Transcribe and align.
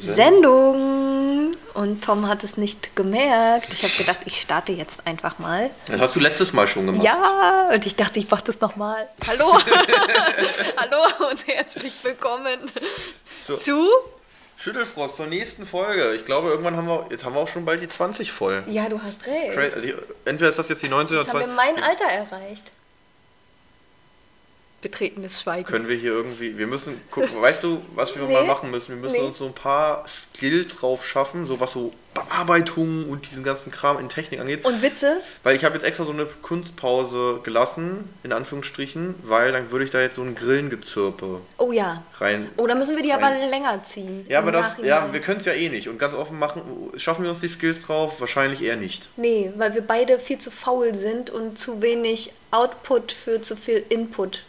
Sendung. 0.00 1.52
Und 1.74 2.02
Tom 2.02 2.26
hat 2.28 2.42
es 2.42 2.56
nicht 2.56 2.96
gemerkt. 2.96 3.72
Ich 3.72 3.82
habe 3.82 3.92
gedacht, 3.98 4.18
ich 4.26 4.40
starte 4.40 4.72
jetzt 4.72 5.06
einfach 5.06 5.38
mal. 5.38 5.70
Das 5.86 6.00
hast 6.00 6.16
du 6.16 6.20
letztes 6.20 6.52
Mal 6.54 6.66
schon 6.66 6.86
gemacht. 6.86 7.04
Ja, 7.04 7.68
und 7.72 7.84
ich 7.84 7.94
dachte, 7.96 8.18
ich 8.18 8.30
mache 8.30 8.44
das 8.44 8.60
nochmal. 8.60 9.08
Hallo. 9.26 9.52
Hallo 10.76 11.28
und 11.30 11.46
herzlich 11.46 11.92
willkommen 12.02 12.70
So. 13.46 13.56
zu. 13.56 13.86
Schüttelfrost 14.58 15.18
zur 15.18 15.26
nächsten 15.26 15.66
Folge. 15.66 16.14
Ich 16.14 16.24
glaube, 16.24 16.48
irgendwann 16.48 16.76
haben 16.78 16.88
wir, 16.88 17.06
jetzt 17.10 17.26
haben 17.26 17.34
wir 17.34 17.40
auch 17.42 17.48
schon 17.48 17.66
bald 17.66 17.82
die 17.82 17.88
20 17.88 18.32
voll. 18.32 18.64
Ja, 18.68 18.88
du 18.88 18.98
hast 19.02 19.26
recht. 19.26 19.56
Also, 19.56 19.88
Entweder 20.24 20.48
ist 20.48 20.58
das 20.58 20.70
jetzt 20.70 20.82
die 20.82 20.88
19 20.88 21.14
oder 21.18 21.24
Jetzt 21.26 21.34
haben 21.34 21.40
wir 21.40 21.54
20. 21.54 21.74
mein 21.76 21.84
Alter 21.84 22.04
erreicht. 22.06 22.72
Betretenes 24.90 25.42
Schweigen. 25.42 25.64
Können 25.66 25.88
wir 25.88 25.96
hier 25.96 26.12
irgendwie, 26.12 26.56
wir 26.58 26.66
müssen 26.68 27.00
gucken, 27.10 27.40
weißt 27.40 27.64
du, 27.64 27.82
was 27.94 28.14
wir 28.14 28.22
Nee. 28.22 28.32
mal 28.34 28.44
machen 28.44 28.70
müssen? 28.70 28.90
Wir 28.94 28.96
müssen 29.02 29.14
Nee. 29.20 29.26
uns 29.26 29.38
so 29.38 29.46
ein 29.46 29.52
paar 29.54 30.04
Skills 30.06 30.76
drauf 30.76 31.04
schaffen, 31.04 31.44
so 31.46 31.58
was 31.58 31.72
so 31.72 31.92
Bearbeitung 32.14 33.10
und 33.10 33.26
diesen 33.30 33.42
ganzen 33.44 33.70
Kram 33.70 33.98
in 33.98 34.08
Technik 34.08 34.40
angeht. 34.40 34.64
Und 34.64 34.80
Witze? 34.80 35.20
Weil 35.42 35.54
ich 35.54 35.64
habe 35.64 35.74
jetzt 35.74 35.84
extra 35.84 36.04
so 36.04 36.12
eine 36.12 36.24
Kunstpause 36.24 37.40
gelassen, 37.42 38.08
in 38.22 38.32
Anführungsstrichen, 38.32 39.14
weil 39.22 39.52
dann 39.52 39.70
würde 39.70 39.84
ich 39.84 39.90
da 39.90 40.00
jetzt 40.00 40.16
so 40.16 40.22
ein 40.22 40.34
Grillengezirpe 40.34 41.40
Oh 41.58 41.72
ja. 41.72 42.02
rein. 42.18 42.48
Oh, 42.56 42.66
dann 42.66 42.78
müssen 42.78 42.96
wir 42.96 43.02
die 43.02 43.12
aber 43.12 43.24
Rein. 43.26 43.50
länger 43.50 43.82
ziehen. 43.84 44.24
Ja, 44.28 44.38
aber 44.38 44.52
das, 44.52 44.76
ja, 44.82 45.12
wir 45.12 45.20
können 45.20 45.40
es 45.40 45.46
ja 45.46 45.52
eh 45.52 45.68
nicht. 45.68 45.88
Und 45.88 45.98
ganz 45.98 46.14
offen 46.14 46.38
machen, 46.38 46.62
schaffen 46.96 47.22
wir 47.24 47.30
uns 47.30 47.40
die 47.40 47.48
Skills 47.48 47.82
drauf? 47.82 48.20
Wahrscheinlich 48.20 48.62
eher 48.62 48.76
nicht. 48.76 49.08
Nee, 49.16 49.52
weil 49.56 49.74
wir 49.74 49.82
beide 49.82 50.18
viel 50.18 50.38
zu 50.38 50.50
faul 50.50 50.94
sind 50.94 51.28
und 51.30 51.58
zu 51.58 51.82
wenig 51.82 52.32
Output 52.50 53.12
für 53.12 53.42
zu 53.42 53.56
viel 53.56 53.84
Input 53.90 54.42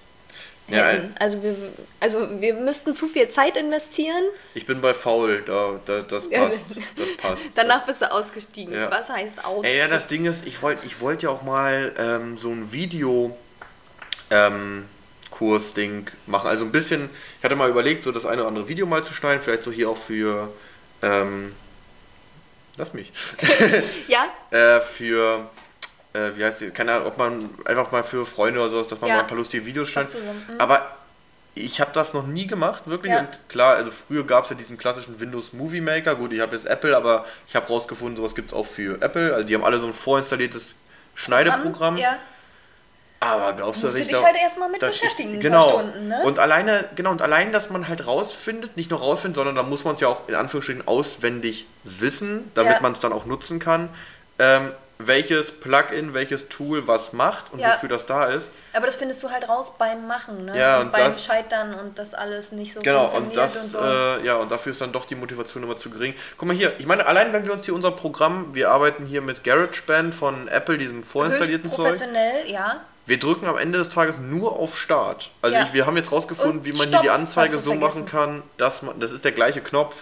Ja, 0.70 0.92
also, 1.20 1.42
wir, 1.44 1.56
also 2.00 2.42
wir 2.42 2.54
müssten 2.56 2.94
zu 2.94 3.08
viel 3.08 3.30
Zeit 3.30 3.56
investieren. 3.56 4.24
Ich 4.54 4.66
bin 4.66 4.82
bei 4.82 4.94
faul, 4.94 5.44
da, 5.46 5.80
da, 5.86 6.02
das 6.02 6.28
Ja, 6.30 6.48
passt. 6.48 6.66
Das 6.96 7.18
passt. 7.18 7.44
Danach 7.56 7.86
bist 7.86 8.02
du 8.02 8.12
ausgestiegen. 8.12 8.74
Ja. 8.74 8.92
Was 8.92 9.10
heißt 9.10 9.46
Output? 9.46 9.66
Ey, 9.66 9.78
ja, 9.78 9.88
das 9.88 10.08
Ding 10.08 10.26
ist, 10.26 10.46
ich 10.46 10.62
wollte 10.62 10.86
ich 10.86 11.00
wollt 11.00 11.24
ja 11.24 11.30
auch 11.30 11.42
mal 11.42 11.94
ähm, 11.98 12.38
so 12.38 12.50
ein 12.50 12.72
Video 12.72 13.38
ähm, 14.30 14.86
Kurs-Ding 15.32 16.12
machen. 16.26 16.50
Also 16.50 16.66
ein 16.66 16.72
bisschen, 16.72 17.10
ich 17.38 17.44
hatte 17.46 17.56
mal 17.56 17.70
überlegt, 17.70 18.04
so 18.04 18.12
das 18.12 18.26
eine 18.26 18.42
oder 18.42 18.50
andere 18.50 18.68
Video 18.68 18.86
mal 18.86 19.04
zu 19.04 19.14
schneiden, 19.14 19.42
vielleicht 19.42 19.64
so 19.64 19.72
hier 19.72 19.90
auch 19.90 19.98
für 19.98 20.52
ähm, 21.02 21.54
lass 22.78 22.94
mich. 22.94 23.12
ja, 24.08 24.28
äh, 24.52 24.82
für 24.82 25.50
äh, 26.18 26.36
wie 26.38 26.44
heißt 26.46 26.62
die, 26.62 26.70
keine 26.72 26.94
Ahnung, 26.94 27.08
ob 27.08 27.18
man 27.18 27.50
einfach 27.66 27.92
mal 27.92 28.04
für 28.04 28.26
Freunde 28.26 28.60
oder 28.60 28.70
sowas, 28.72 28.88
dass 28.88 29.00
man 29.02 29.10
Ja. 29.10 29.16
mal 29.18 29.22
ein 29.22 29.28
paar 29.28 29.38
lustige 29.38 29.66
Videos 29.66 29.90
schneidet. 29.90 30.16
mhm. 30.16 30.60
Aber 30.60 30.82
ich 31.56 31.82
habe 31.82 31.92
das 31.94 32.14
noch 32.14 32.26
nie 32.28 32.46
gemacht, 32.48 32.84
wirklich. 32.86 33.12
Ja. 33.14 33.20
Und 33.22 33.30
klar, 33.50 33.76
also 33.76 33.92
früher 33.92 34.24
gab 34.26 34.44
es 34.44 34.50
ja 34.52 34.56
diesen 34.56 34.78
klassischen 34.78 35.20
Windows 35.20 35.54
Movie 35.54 35.82
Maker. 35.82 36.16
Gut, 36.16 36.32
ich 36.34 36.40
habe 36.40 36.56
jetzt 36.56 36.66
Apple, 36.68 36.96
aber 36.96 37.26
ich 37.48 37.56
habe 37.56 37.68
rausgefunden, 37.68 38.16
sowas 38.18 38.36
gibt 38.36 38.52
es 38.52 38.54
auch 38.58 38.68
für 38.68 39.02
Apple. 39.02 39.34
Also 39.34 39.48
die 39.48 39.56
haben 39.56 39.64
alle 39.64 39.80
so 39.80 39.88
ein 39.88 39.94
vorinstalliertes 39.94 40.76
Schneideprogramm. 41.16 41.98
Ja. 41.98 42.18
Aber 43.20 43.54
glaubst 43.54 43.82
du, 43.82 43.88
Musst 43.88 43.94
dass 43.94 43.94
du 43.96 44.00
ich 44.02 44.08
dich 44.10 44.18
da, 44.20 44.24
halt 44.24 44.36
erstmal 44.38 44.70
mit 44.70 44.84
ich- 44.84 44.90
beschäftigen, 44.90 45.34
ein 45.34 45.40
genau. 45.40 45.70
Stunden, 45.70 46.08
ne? 46.10 46.22
Und 46.24 46.38
alleine, 46.38 46.86
genau, 46.96 47.10
und 47.10 47.24
allein, 47.24 47.52
dass 47.52 47.72
man 47.72 47.88
halt 47.88 48.06
rausfindet, 48.06 48.78
nicht 48.78 48.92
nur 48.92 49.00
rausfindet, 49.00 49.38
sondern 49.38 49.56
da 49.56 49.64
muss 49.64 49.84
man 49.84 49.96
es 49.96 50.02
ja 50.02 50.08
auch 50.08 50.30
in 50.30 50.36
Anführungsstrichen 50.36 50.88
auswendig 50.88 51.66
wissen, 51.84 52.52
damit 52.54 52.74
Ja. 52.74 52.82
man 52.82 52.92
es 52.92 53.00
dann 53.00 53.14
auch 53.14 53.26
nutzen 53.26 53.58
kann. 53.58 53.90
Ähm, 54.38 54.72
welches 55.00 55.52
Plugin, 55.52 56.14
welches 56.14 56.50
Tool 56.50 56.88
was 56.88 57.14
macht 57.14 57.54
und 57.54 57.60
Ja. 57.60 57.74
wofür 57.74 57.90
das 57.90 58.06
da 58.06 58.26
ist. 58.26 58.50
Aber 58.74 58.86
das 58.88 58.96
findest 58.96 59.22
du 59.24 59.30
halt 59.30 59.48
raus 59.48 59.74
beim 59.78 60.08
Machen, 60.08 60.46
ne? 60.46 60.58
Ja, 60.58 60.78
und 60.80 60.88
und 60.88 60.92
beim 60.92 61.14
das- 61.14 61.24
Scheitern 61.26 61.74
und 61.76 62.00
das 62.00 62.14
alles 62.14 62.52
nicht 62.52 62.74
so 62.74 62.82
Genau, 62.82 63.04
und 63.04 63.12
funktioniert 63.12 63.56
das, 63.56 63.64
und 63.64 63.70
so. 63.72 63.80
äh, 63.80 64.26
ja, 64.26 64.36
und 64.38 64.52
dafür 64.52 64.72
ist 64.72 64.82
dann 64.82 64.92
doch 64.92 65.06
die 65.06 65.16
Motivation 65.16 65.64
immer 65.64 65.78
zu 65.78 65.90
gering. 65.90 66.14
Guck 66.38 66.48
mal 66.48 66.56
hier, 66.58 66.74
ich 66.80 66.88
meine, 66.88 67.06
allein 67.06 67.32
wenn 67.34 67.46
wir 67.46 67.54
uns 67.54 67.66
hier 67.66 67.76
unser 67.76 67.92
Programm, 67.92 68.56
wir 68.56 68.72
arbeiten 68.72 69.06
hier 69.06 69.22
mit 69.22 69.44
GarageBand 69.44 70.16
von 70.16 70.48
Apple, 70.48 70.78
diesem 70.78 70.98
Höchst 70.98 71.12
vorinstallierten 71.12 71.70
Zeug. 71.70 71.86
professionell, 71.86 72.50
ja. 72.50 72.82
Wir 73.08 73.18
drücken 73.18 73.46
am 73.48 73.58
Ende 73.58 73.78
des 73.80 73.90
Tages 73.90 74.18
nur 74.20 74.60
auf 74.60 74.78
Start. 74.78 75.32
Also 75.42 75.56
Ja. 75.58 75.64
ich, 75.64 75.74
wir 75.74 75.86
haben 75.86 75.96
jetzt 75.98 76.12
rausgefunden, 76.12 76.60
Und 76.60 76.66
wie 76.66 76.74
man 76.74 76.82
Stopp 76.90 76.92
hier 76.92 77.02
die 77.04 77.10
Anzeige 77.10 77.58
so 77.60 77.74
machen 77.74 78.06
vergessen. 78.06 78.06
kann, 78.06 78.44
dass 78.58 78.82
man, 78.82 79.00
das 79.00 79.12
ist 79.12 79.24
der 79.26 79.32
gleiche 79.32 79.62
Knopf. 79.62 79.96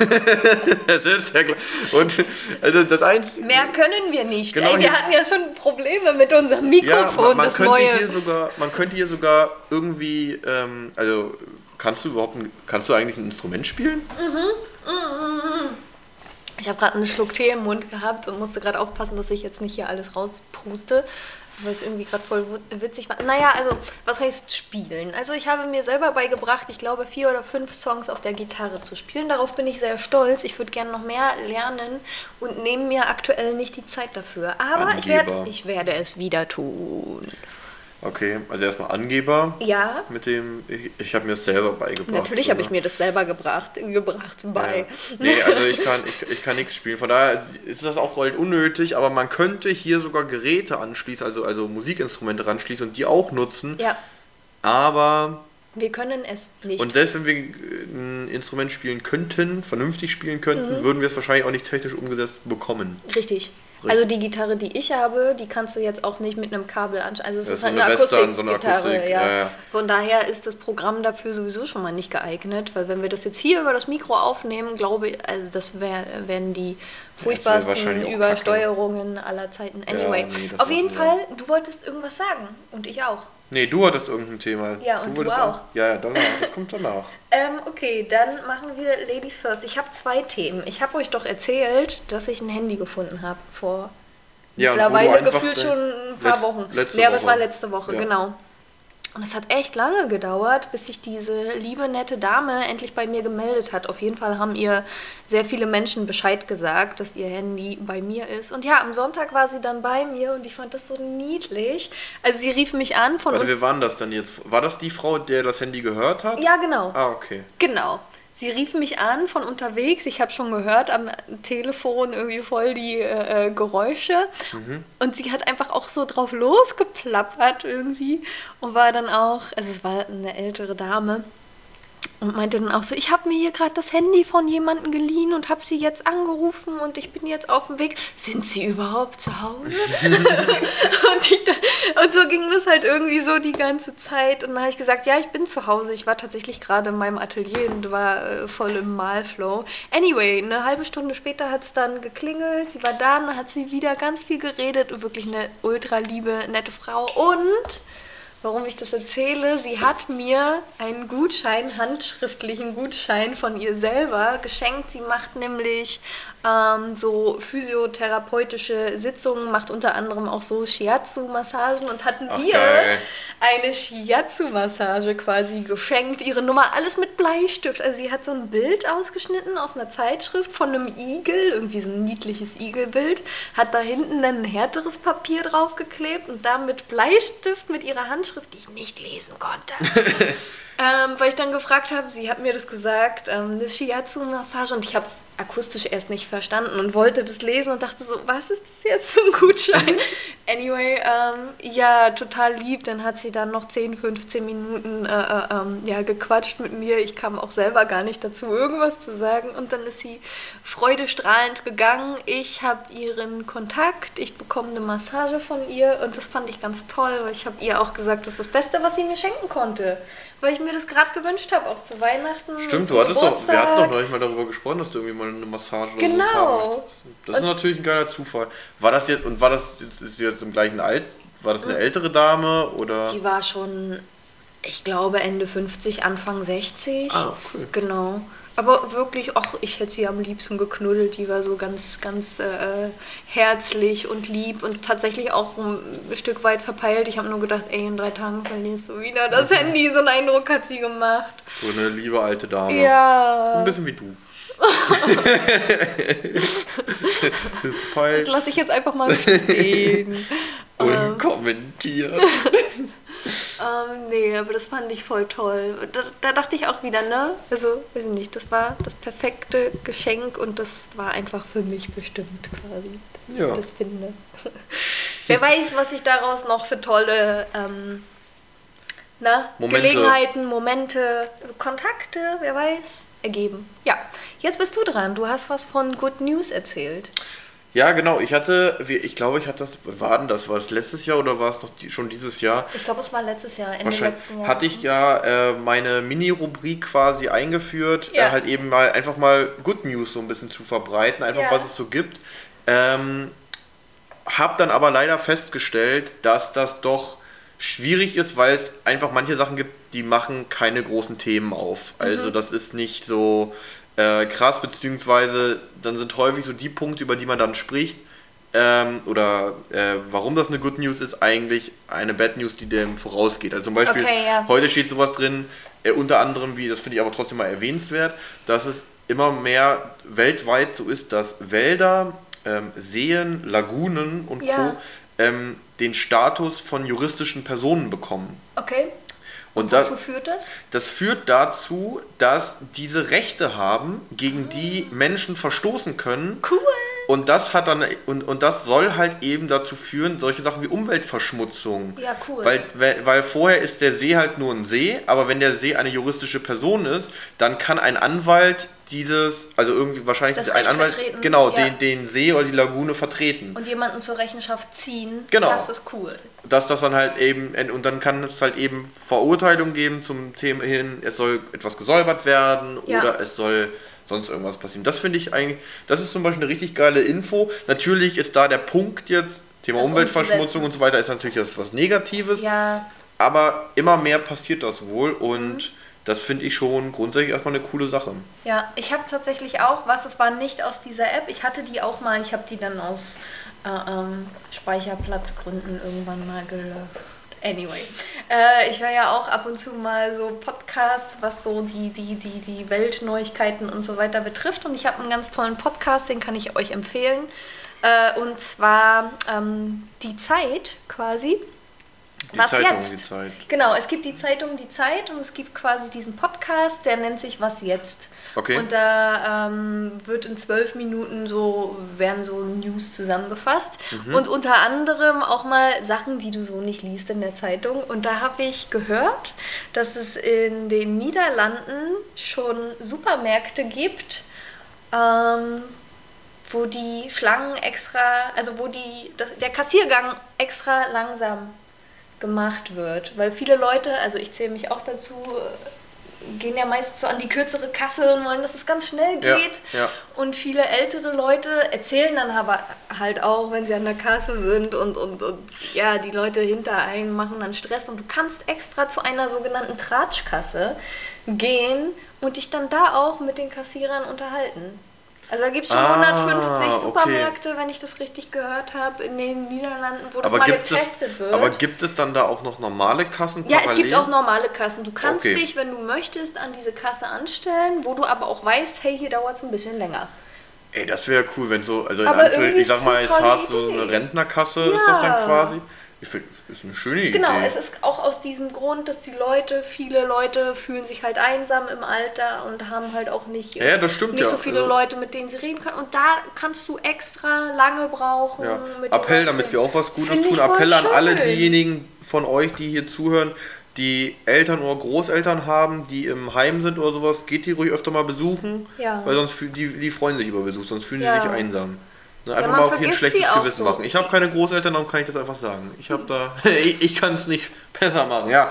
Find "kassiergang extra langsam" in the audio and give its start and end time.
439.50-441.50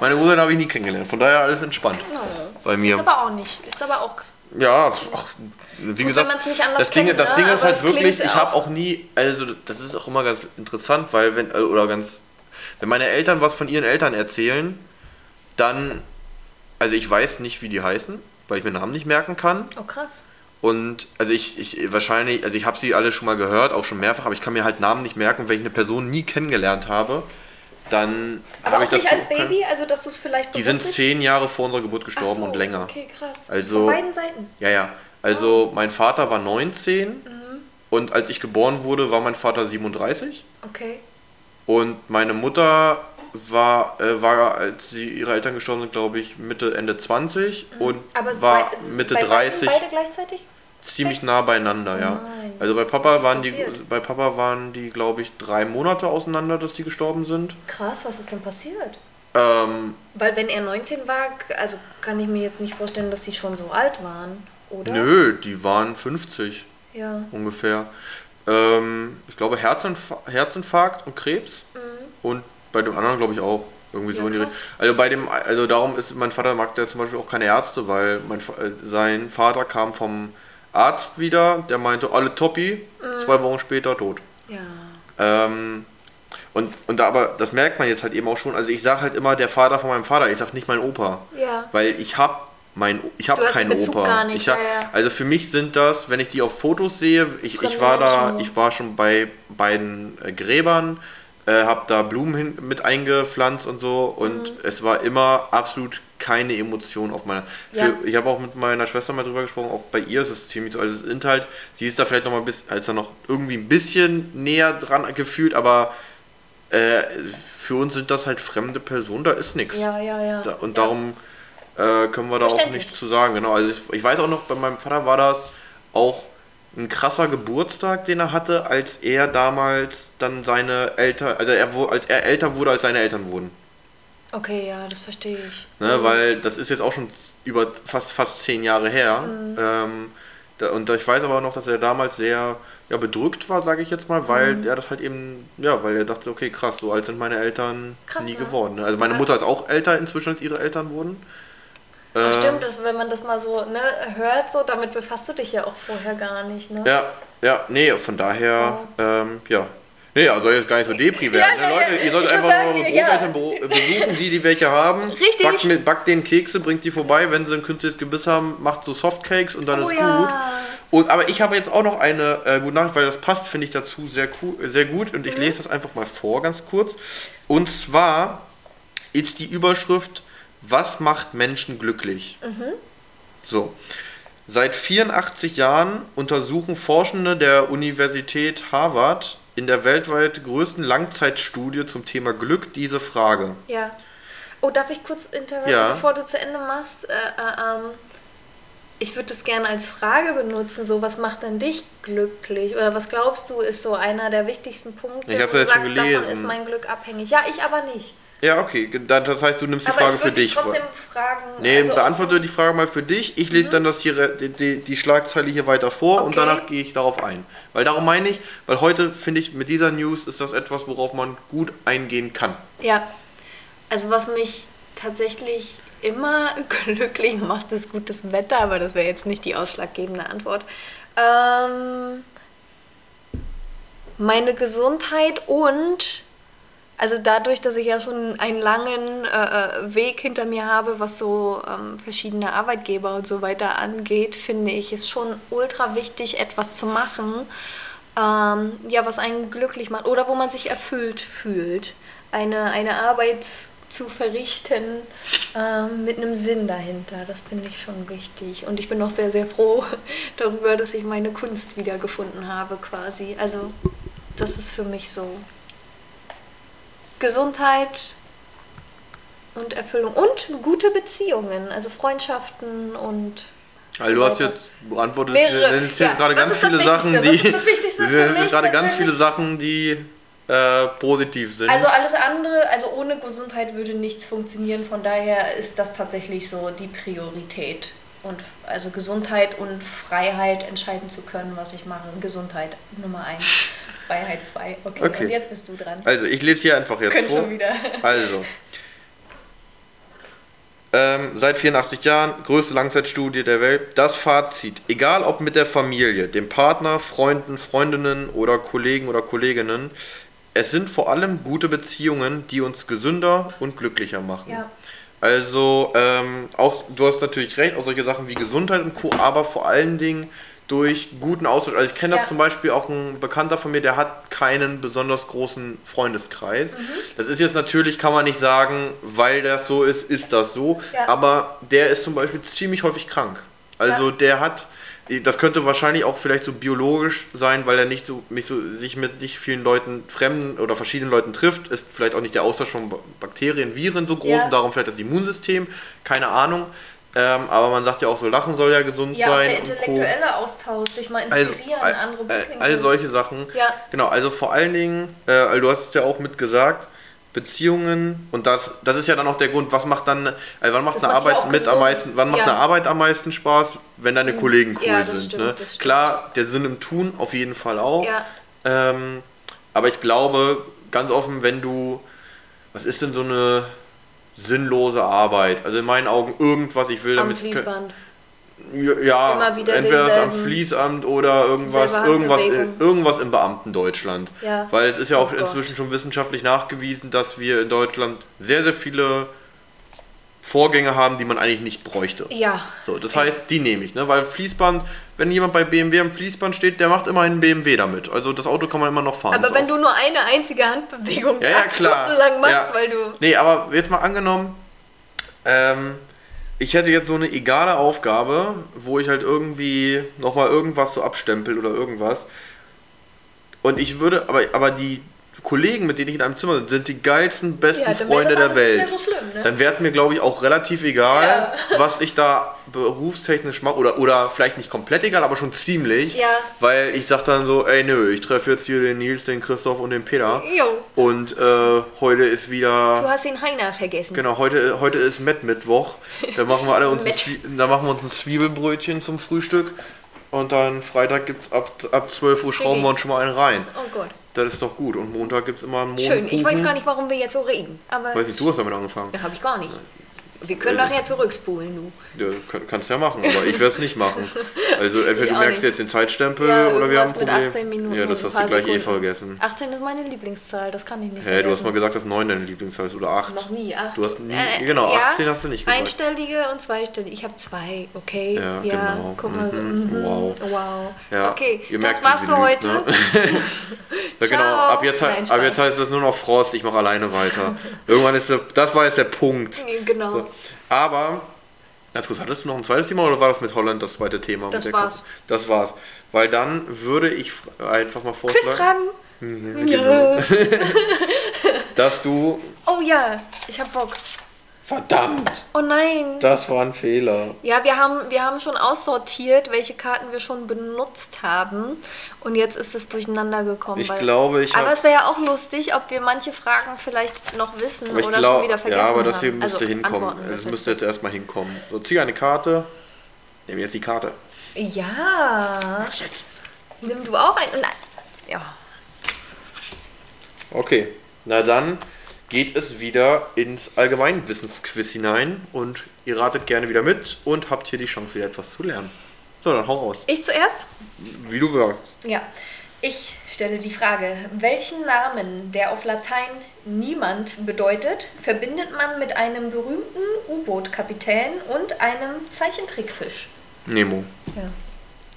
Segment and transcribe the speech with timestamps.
[0.00, 1.06] meine Großeltern habe ich nie kennengelernt.
[1.06, 2.20] Von daher alles entspannt No.
[2.64, 2.94] bei mir.
[2.96, 3.66] Ist aber auch nicht.
[3.66, 4.16] Ist aber auch.
[4.58, 5.26] Ja, ach,
[5.76, 6.32] wie Gut, gesagt,
[6.78, 7.34] das Ding, kennt, das ne?
[7.36, 10.24] Ding ist Aber halt wirklich, ich habe auch- auch nie, also das ist auch immer
[10.24, 12.18] ganz interessant, weil wenn, äh, oder ganz,
[12.80, 14.78] wenn meine Eltern was von ihren Eltern erzählen,
[15.58, 16.00] dann,
[16.78, 19.66] also ich weiß nicht, wie die heißen, weil ich mir Namen nicht merken kann.
[19.78, 20.24] Oh, krass.
[20.60, 24.00] Und also ich, ich wahrscheinlich, also ich habe sie alle schon mal gehört, auch schon
[24.00, 25.48] mehrfach, aber ich kann mir halt Namen nicht merken.
[25.48, 27.22] Wenn ich eine Person nie kennengelernt habe,
[27.90, 30.92] dann habe ich nicht dazu als Baby, also dass du es vielleicht Die sind nicht-
[30.94, 32.82] zehn Jahre vor unserer Geburt gestorben so, und länger.
[32.82, 33.48] Okay, krass.
[33.48, 34.50] Also- Von beiden Seiten.
[34.60, 34.88] Ja, ja.
[35.22, 37.22] Also mein Vater war 19
[37.90, 40.98] und als ich geboren wurde, war mein Vater 37 Okay.
[41.66, 43.00] und meine Mutter
[43.50, 47.98] war, äh, war als sie ihre Eltern gestorben sind, glaube ich, Mitte, Ende 20 und
[48.14, 50.44] Aber war bei- Mitte bei 30 Beiden gleichzeitig?
[50.82, 52.10] ziemlich nah beieinander, ja.
[52.22, 52.52] Nein.
[52.60, 53.88] Also bei Papa waren die passiert?
[53.88, 57.54] bei Papa waren die, glaube ich, drei Monate auseinander, dass die gestorben sind.
[57.66, 58.98] Krass, was ist denn passiert?
[59.34, 61.28] Ähm, Weil wenn er 19 war,
[61.58, 64.92] also kann ich mir jetzt nicht vorstellen, dass die schon so alt waren, oder?
[64.92, 66.64] nö, die waren 50
[66.94, 67.22] Ja.
[67.32, 67.86] ungefähr.
[68.46, 71.64] Ähm, ich glaube Herzinfa Herzinfarkt und Krebs.
[72.22, 72.42] Und
[72.72, 73.66] bei dem anderen glaube ich auch.
[73.92, 74.20] Irgendwie so.
[74.20, 74.38] Ja, in die.
[74.40, 74.56] Richtung.
[74.78, 77.88] Also bei dem, also darum ist mein Vater mag der zum Beispiel auch keine Ärzte,
[77.88, 80.32] weil mein, äh, sein Vater kam vom
[80.74, 83.18] Arzt wieder, der meinte, alle Toppi, Mhm.
[83.20, 84.18] zwei Wochen später tot.
[84.48, 84.58] Ja.
[85.18, 85.86] Ähm,
[86.52, 88.54] und, und da, aber das merkt man jetzt halt eben auch schon.
[88.54, 91.22] Also ich sage halt immer der Vater von meinem Vater, ich sage nicht mein Opa.
[91.36, 91.64] Ja.
[91.72, 92.36] Weil ich habe
[92.74, 94.04] mein ich habe keinen Opa.
[94.04, 94.90] gar nicht, ich hab, ja, ja.
[94.92, 98.36] Also für mich sind das, wenn ich die auf Fotos sehe, ich, ich war da,
[98.38, 100.98] ich war schon bei beiden äh, Gräbern,
[101.48, 104.58] äh, habe da Blumen hin, mit eingepflanzt und so und Mhm.
[104.64, 107.44] es war immer absolut keine Emotion auf meiner.
[107.72, 107.94] Für, Ja.
[108.04, 110.72] Ich habe auch mit meiner Schwester mal drüber gesprochen, auch bei ihr ist es ziemlich
[110.74, 110.80] so.
[110.80, 113.12] Also es sind halt, sie ist da vielleicht noch mal ein bisschen, als da noch
[113.28, 115.94] irgendwie ein bisschen näher dran gefühlt, aber
[116.70, 117.02] äh,
[117.46, 119.78] für uns sind das halt fremde Personen, da ist nichts.
[119.78, 120.42] Ja, ja, ja.
[120.42, 120.82] Da, und ja.
[120.82, 121.14] darum
[121.76, 123.34] äh, können wir da auch nichts zu sagen.
[123.34, 123.54] Genau.
[123.54, 125.48] Also ich, ich weiß auch noch, bei meinem Vater war das
[125.94, 126.24] auch
[126.76, 132.06] ein krasser Geburtstag, den er hatte, als er damals dann seine Eltern, also er, als
[132.06, 133.50] er älter wurde, als seine Eltern wurden.
[134.32, 135.66] Okay, ja, das verstehe ich.
[135.78, 136.02] Ne?
[136.02, 137.10] Weil das ist jetzt auch schon
[137.44, 139.22] über fast, fast zehn Jahre her.
[139.22, 139.56] Mhm.
[139.58, 140.12] Ähm,
[140.58, 142.56] da, und ich weiß aber noch, dass er damals sehr
[142.90, 144.66] ja, bedrückt war, sage ich jetzt mal, weil Mhm.
[144.66, 147.96] er das halt eben, ja, weil er dachte, okay, krass, so alt sind meine Eltern
[148.06, 148.36] Krass, nie ne?
[148.36, 148.80] geworden.
[148.80, 149.18] Also meine Ja.
[149.18, 151.22] Mutter ist auch älter inzwischen, als ihre Eltern wurden.
[152.18, 153.80] Ach, Äh, stimmt, das, wenn man das mal so ne,
[154.16, 156.82] hört, so, damit befasst du dich ja auch vorher gar nicht, ne?
[156.86, 157.04] Ja,
[157.42, 159.66] ja, nee, von daher, ähm, ja.
[160.14, 161.46] Nee, also soll jetzt gar nicht so Depri werden.
[161.60, 161.72] Ja, ne?
[161.74, 162.02] ja, Leute, ja.
[162.06, 163.04] ihr sollt einfach sagen, eure ja.
[163.04, 165.10] Großeltern be- besuchen, die, die welche haben.
[165.10, 165.42] Richtig.
[165.42, 167.30] Backt, mit, backt denen Kekse, bringt die vorbei.
[167.30, 170.16] Wenn sie ein künstliches Gebiss haben, macht so Softcakes und dann Oh ist ja.
[170.18, 170.28] gut.
[170.90, 173.66] Und, aber ich habe jetzt auch noch eine äh, gute Nachricht, weil das passt, finde
[173.66, 175.14] ich, dazu sehr, cool, sehr gut.
[175.14, 175.42] Und ich Mhm.
[175.42, 176.96] lese das einfach mal vor, ganz kurz.
[177.46, 178.40] Und zwar
[179.12, 180.22] ist die Überschrift,
[180.62, 182.38] was macht Menschen glücklich?
[182.42, 182.72] Mhm.
[183.44, 183.72] So.
[184.46, 192.32] Seit 84 Jahren untersuchen Forschende der Universität Harvard in der weltweit größten Langzeitstudie zum Thema
[192.32, 193.54] Glück diese Frage.
[193.66, 193.90] Ja.
[194.60, 195.92] Oh, darf ich kurz intervenieren, Ja.
[195.92, 197.08] bevor du zu Ende machst?
[197.08, 197.84] Äh, äh, ähm,
[198.98, 202.74] ich würde das gerne als Frage benutzen, so was macht denn dich glücklich?
[202.74, 205.70] Oder was glaubst du, ist so einer der wichtigsten Punkte, Ich hab's wo ja du
[205.70, 206.32] schon sagst, davon gelesen.
[206.32, 207.30] ist mein Glück abhängig?
[207.30, 208.14] Ja, ich aber nicht.
[208.40, 208.88] Ja, okay.
[209.06, 210.54] Dann, das heißt, du nimmst die aber Frage ich für dich.
[210.54, 211.42] trotzdem fragen.
[211.60, 211.96] Nee, also- Mhm.
[211.96, 213.36] beantworte die Frage mal für dich.
[213.36, 216.46] Ich lese dann das hier, die, die, die Schlagzeile hier weiter vor und Okay.
[216.46, 217.44] danach gehe ich darauf ein.
[217.72, 221.12] Weil darum meine ich, weil heute finde ich, mit dieser News ist das etwas, worauf
[221.14, 222.54] man gut eingehen kann.
[222.80, 223.02] Ja,
[223.90, 226.50] also was mich tatsächlich immer
[226.84, 230.64] glücklich macht, ist gutes Wetter, aber das wäre jetzt nicht die ausschlaggebende Antwort.
[231.16, 232.22] Ähm,
[234.16, 236.22] meine Gesundheit und
[236.98, 241.16] also dadurch, dass ich ja schon einen langen äh, äh, Weg hinter mir habe, was
[241.16, 246.76] so ähm, verschiedene Arbeitgeber und so weiter angeht, finde ich es schon ultra wichtig, etwas
[246.76, 247.46] zu machen,
[248.16, 251.94] ähm, ja, was einen glücklich macht oder wo man sich erfüllt fühlt.
[252.32, 253.46] Eine, eine Arbeit
[253.88, 254.82] zu verrichten
[255.54, 257.24] ähm, mit einem Sinn dahinter.
[257.28, 258.66] Das finde ich schon wichtig.
[258.66, 259.84] Und ich bin auch sehr, sehr froh
[260.36, 263.36] darüber, dass ich meine Kunst wiedergefunden habe quasi.
[263.38, 263.72] Also
[264.36, 265.28] das ist für mich so
[267.18, 267.88] Gesundheit
[269.54, 273.44] und Erfüllung und gute Beziehungen, also Freundschaften und.
[273.98, 277.38] Also du hast jetzt beantwortet, Mehrere, jetzt ja, gerade ganz viele Sachen, die.
[277.38, 279.98] Gerade ganz viele Sachen, die
[280.48, 281.68] äh, positiv sind.
[281.68, 284.84] Also alles andere, also ohne Gesundheit würde nichts funktionieren.
[284.84, 287.90] Von daher ist das tatsächlich so die Priorität.
[288.22, 292.08] Und also Gesundheit und Freiheit entscheiden zu können, was ich mache.
[292.20, 293.44] Gesundheit Nummer eins.
[294.08, 294.76] Freiheit 2.
[294.84, 296.00] Okay, okay, und jetzt bist du dran.
[296.04, 297.40] Also, ich lese hier einfach jetzt Könnt vor.
[297.40, 297.70] Schon wieder.
[298.02, 298.44] Also.
[300.90, 303.98] Ähm, seit 84 Jahren, größte Langzeitstudie der Welt.
[303.98, 309.90] Das Fazit, egal ob mit der Familie, dem Partner, Freunden, Freundinnen oder Kollegen oder Kolleginnen,
[310.54, 314.52] es sind vor allem gute Beziehungen, die uns gesünder und glücklicher machen.
[314.52, 314.70] Ja.
[315.20, 319.44] Also, ähm, auch, du hast natürlich recht, auch solche Sachen wie Gesundheit und Co., aber
[319.44, 320.30] vor allen Dingen
[320.68, 321.74] durch guten Austausch.
[321.74, 322.28] Also ich kenne das ja.
[322.28, 326.72] zum Beispiel auch ein Bekannter von mir, der hat keinen besonders großen Freundeskreis.
[326.72, 326.78] Mhm.
[327.16, 330.80] Das ist jetzt natürlich, kann man nicht sagen, weil das so ist, ist das so.
[330.92, 331.08] Ja.
[331.08, 333.42] Aber der ist zum Beispiel ziemlich häufig krank.
[333.78, 334.16] Also ja.
[334.16, 334.66] der hat,
[335.22, 338.96] das könnte wahrscheinlich auch vielleicht so biologisch sein, weil er nicht so, nicht so sich
[338.96, 342.68] mit nicht vielen Leuten, fremden oder verschiedenen Leuten trifft, ist vielleicht auch nicht der Austausch
[342.68, 345.66] von Bakterien, Viren so groß und darum vielleicht das Immunsystem,
[346.04, 346.66] keine Ahnung.
[347.18, 349.50] Ähm, aber man sagt ja auch so, Lachen soll ja gesund ja, sein.
[349.50, 352.62] Ja, der intellektuelle Austausch, sich mal also, inspirieren, also, andere Blickwinkel.
[352.62, 353.46] All solche Sachen.
[353.54, 353.64] Ja.
[353.90, 356.86] Genau, also vor allen Dingen, äh, also du hast es ja auch mitgesagt,
[357.32, 360.84] Beziehungen und das, das ist ja dann auch der Grund, was macht dann, also wann
[360.84, 361.74] macht eine Arbeit mit gesund.
[361.74, 362.44] am meisten, wann macht ja.
[362.44, 364.40] eine Arbeit am meisten Spaß, wenn deine mhm.
[364.40, 365.24] Kollegen cool ja, sind.
[365.24, 365.66] Stimmt, ne?
[365.78, 368.06] Klar, der Sinn im Tun auf jeden Fall auch.
[368.06, 368.24] Ja.
[368.64, 369.24] Ähm,
[369.74, 372.00] aber ich glaube, ganz offen, wenn du,
[372.72, 373.64] was ist denn so eine
[374.38, 375.64] sinnlose Arbeit.
[375.64, 377.38] Also in meinen Augen irgendwas, ich will am damit.
[377.38, 377.92] Fließband.
[379.02, 382.42] Ja, entweder am Fließamt oder irgendwas, irgendwas,
[382.78, 384.30] irgendwas im Beamtendeutschland.
[384.42, 384.66] Ja.
[384.70, 388.64] Weil es ist ja auch oh inzwischen schon wissenschaftlich nachgewiesen, dass wir in Deutschland sehr,
[388.64, 389.26] sehr viele
[390.48, 392.24] Vorgänge haben, die man eigentlich nicht bräuchte.
[392.30, 392.62] Ja.
[392.82, 394.08] So, das heißt, die nehme ich, ne?
[394.08, 394.82] Weil Fließband,
[395.18, 398.10] wenn jemand bei BMW am Fließband steht, der macht immer einen BMW damit.
[398.10, 399.34] Also das Auto kann man immer noch fahren.
[399.34, 402.16] Aber wenn du nur eine einzige Handbewegung ja, ja, klar.
[402.16, 402.74] lang machst, ja.
[402.74, 402.96] weil du.
[403.20, 404.56] Nee, aber jetzt mal angenommen,
[405.44, 405.96] ähm,
[406.58, 411.58] ich hätte jetzt so eine egale Aufgabe, wo ich halt irgendwie nochmal irgendwas so abstempel
[411.58, 412.24] oder irgendwas.
[413.60, 415.02] Und ich würde, aber, aber die,
[415.42, 418.54] Kollegen, mit denen ich in einem Zimmer bin, sind die geilsten, besten ja, Freunde der
[418.54, 418.88] Welt.
[418.88, 419.42] So schlimm, ne?
[419.42, 421.52] Dann wäre mir, glaube ich, auch relativ egal, ja.
[421.78, 423.76] was ich da berufstechnisch mache.
[423.76, 426.14] Oder, oder vielleicht nicht komplett egal, aber schon ziemlich.
[426.14, 426.28] Ja.
[426.60, 429.80] Weil ich sage dann so, ey nö, ich treffe jetzt hier den Nils, den Christoph
[429.80, 430.42] und den Peter.
[430.54, 430.64] Jo.
[430.94, 433.00] Und äh, heute ist wieder...
[433.00, 434.14] Du hast den Heiner vergessen.
[434.14, 435.96] Genau, heute, heute ist Met-Mittwoch.
[436.36, 439.72] Da machen wir alle uns ein, da machen wir uns ein Zwiebelbrötchen zum Frühstück.
[440.30, 443.34] Und dann Freitag gibt es ab, ab 12 Uhr schrauben wir uns schon mal einen
[443.34, 443.66] rein.
[443.74, 444.08] Oh Gott.
[444.34, 444.96] Das ist doch gut.
[444.96, 446.06] Und Montag gibt es immer einen Montag.
[446.06, 446.28] Schön.
[446.30, 447.80] Ich weiß gar nicht, warum wir jetzt so reden.
[447.88, 449.10] Aber weiß nicht, du hast damit angefangen.
[449.12, 449.72] Ja, habe ich gar nicht.
[450.40, 452.24] Wir können nachher zurückspulen, du.
[452.24, 452.32] Ja,
[452.68, 454.28] kannst ja machen, aber ich werde es nicht machen.
[454.78, 457.36] Also entweder du merkst jetzt den Zeitstempel ja, oder wir haben ein Problem.
[457.38, 458.76] Mit 18 Minuten ja, das hast du gleich Sekunden.
[458.76, 459.36] eh vergessen.
[459.40, 462.04] 18 ist meine Lieblingszahl, das kann ich nicht Hä, hey, du hast mal gesagt, dass
[462.04, 463.34] 9 deine Lieblingszahl ist oder 8.
[463.34, 463.96] Noch nie, 8.
[463.96, 465.80] Du hast nie, äh, genau, ja, 18 hast du nicht gesagt.
[465.80, 467.12] Einstellige und zweistellige.
[467.12, 468.36] Ich habe zwei, okay?
[468.36, 469.14] Ja, ja genau.
[469.16, 469.50] guck mal.
[469.50, 469.90] Mhm.
[469.90, 470.04] Mhm.
[470.04, 470.36] Wow.
[470.42, 470.94] Wow.
[471.10, 472.68] Ja, okay, ihr merkt, das war's für heute.
[472.68, 472.84] Ne?
[474.20, 477.12] ja, genau, ab jetzt, Nein, ab jetzt heißt es nur noch Frost, ich mache alleine
[477.12, 477.56] weiter.
[477.88, 479.58] Irgendwann ist der, das war jetzt der Punkt.
[479.84, 480.10] Genau.
[480.10, 480.27] So.
[480.68, 481.22] Aber,
[481.94, 484.20] ganz kurz, hattest du noch ein zweites Thema oder war das mit Holland das zweite
[484.20, 484.50] Thema?
[484.50, 484.96] Das war's.
[484.98, 485.08] Katze?
[485.26, 485.74] Das war's.
[486.12, 488.46] Weil dann würde ich einfach mal vorschlagen.
[488.46, 488.82] Quizfragen?
[489.20, 490.18] Mhm, ja.
[491.74, 492.40] Dass du.
[492.66, 493.90] Oh ja, ich hab Bock.
[494.68, 495.46] Verdammt!
[495.54, 496.20] Oh nein!
[496.20, 497.34] Das war ein Fehler.
[497.42, 501.82] Ja, wir haben, wir haben schon aussortiert, welche Karten wir schon benutzt haben.
[502.20, 503.80] Und jetzt ist es durcheinander gekommen.
[503.80, 507.58] Ich glaube, ich Aber es wäre ja auch lustig, ob wir manche Fragen vielleicht noch
[507.58, 508.88] wissen oder glaub, schon wieder vergessen haben.
[508.88, 510.30] Ja, aber das hier müsste also, hinkommen.
[510.30, 511.56] Es müsste jetzt erstmal hinkommen.
[511.70, 512.64] So, zieh eine Karte.
[513.46, 514.12] Nehmen jetzt die Karte.
[514.54, 515.86] Ja.
[515.98, 516.24] Jetzt.
[516.82, 517.48] Nimm du auch ein.
[517.58, 517.72] Nein.
[518.28, 518.42] Ja.
[520.50, 520.88] Okay.
[521.24, 521.78] Na dann
[522.28, 527.78] geht es wieder ins Allgemeinwissensquiz hinein und ihr ratet gerne wieder mit und habt hier
[527.78, 528.90] die Chance, wieder etwas zu lernen.
[529.42, 530.04] So, dann hau raus.
[530.06, 530.66] Ich zuerst?
[531.30, 531.78] Wie du sagst.
[532.04, 532.22] Ja.
[532.80, 536.28] Ich stelle die Frage, welchen Namen, der auf Latein
[536.64, 543.28] niemand bedeutet, verbindet man mit einem berühmten U-Boot-Kapitän und einem Zeichentrickfisch?
[543.66, 544.04] Nemo.
[544.36, 544.48] Ja.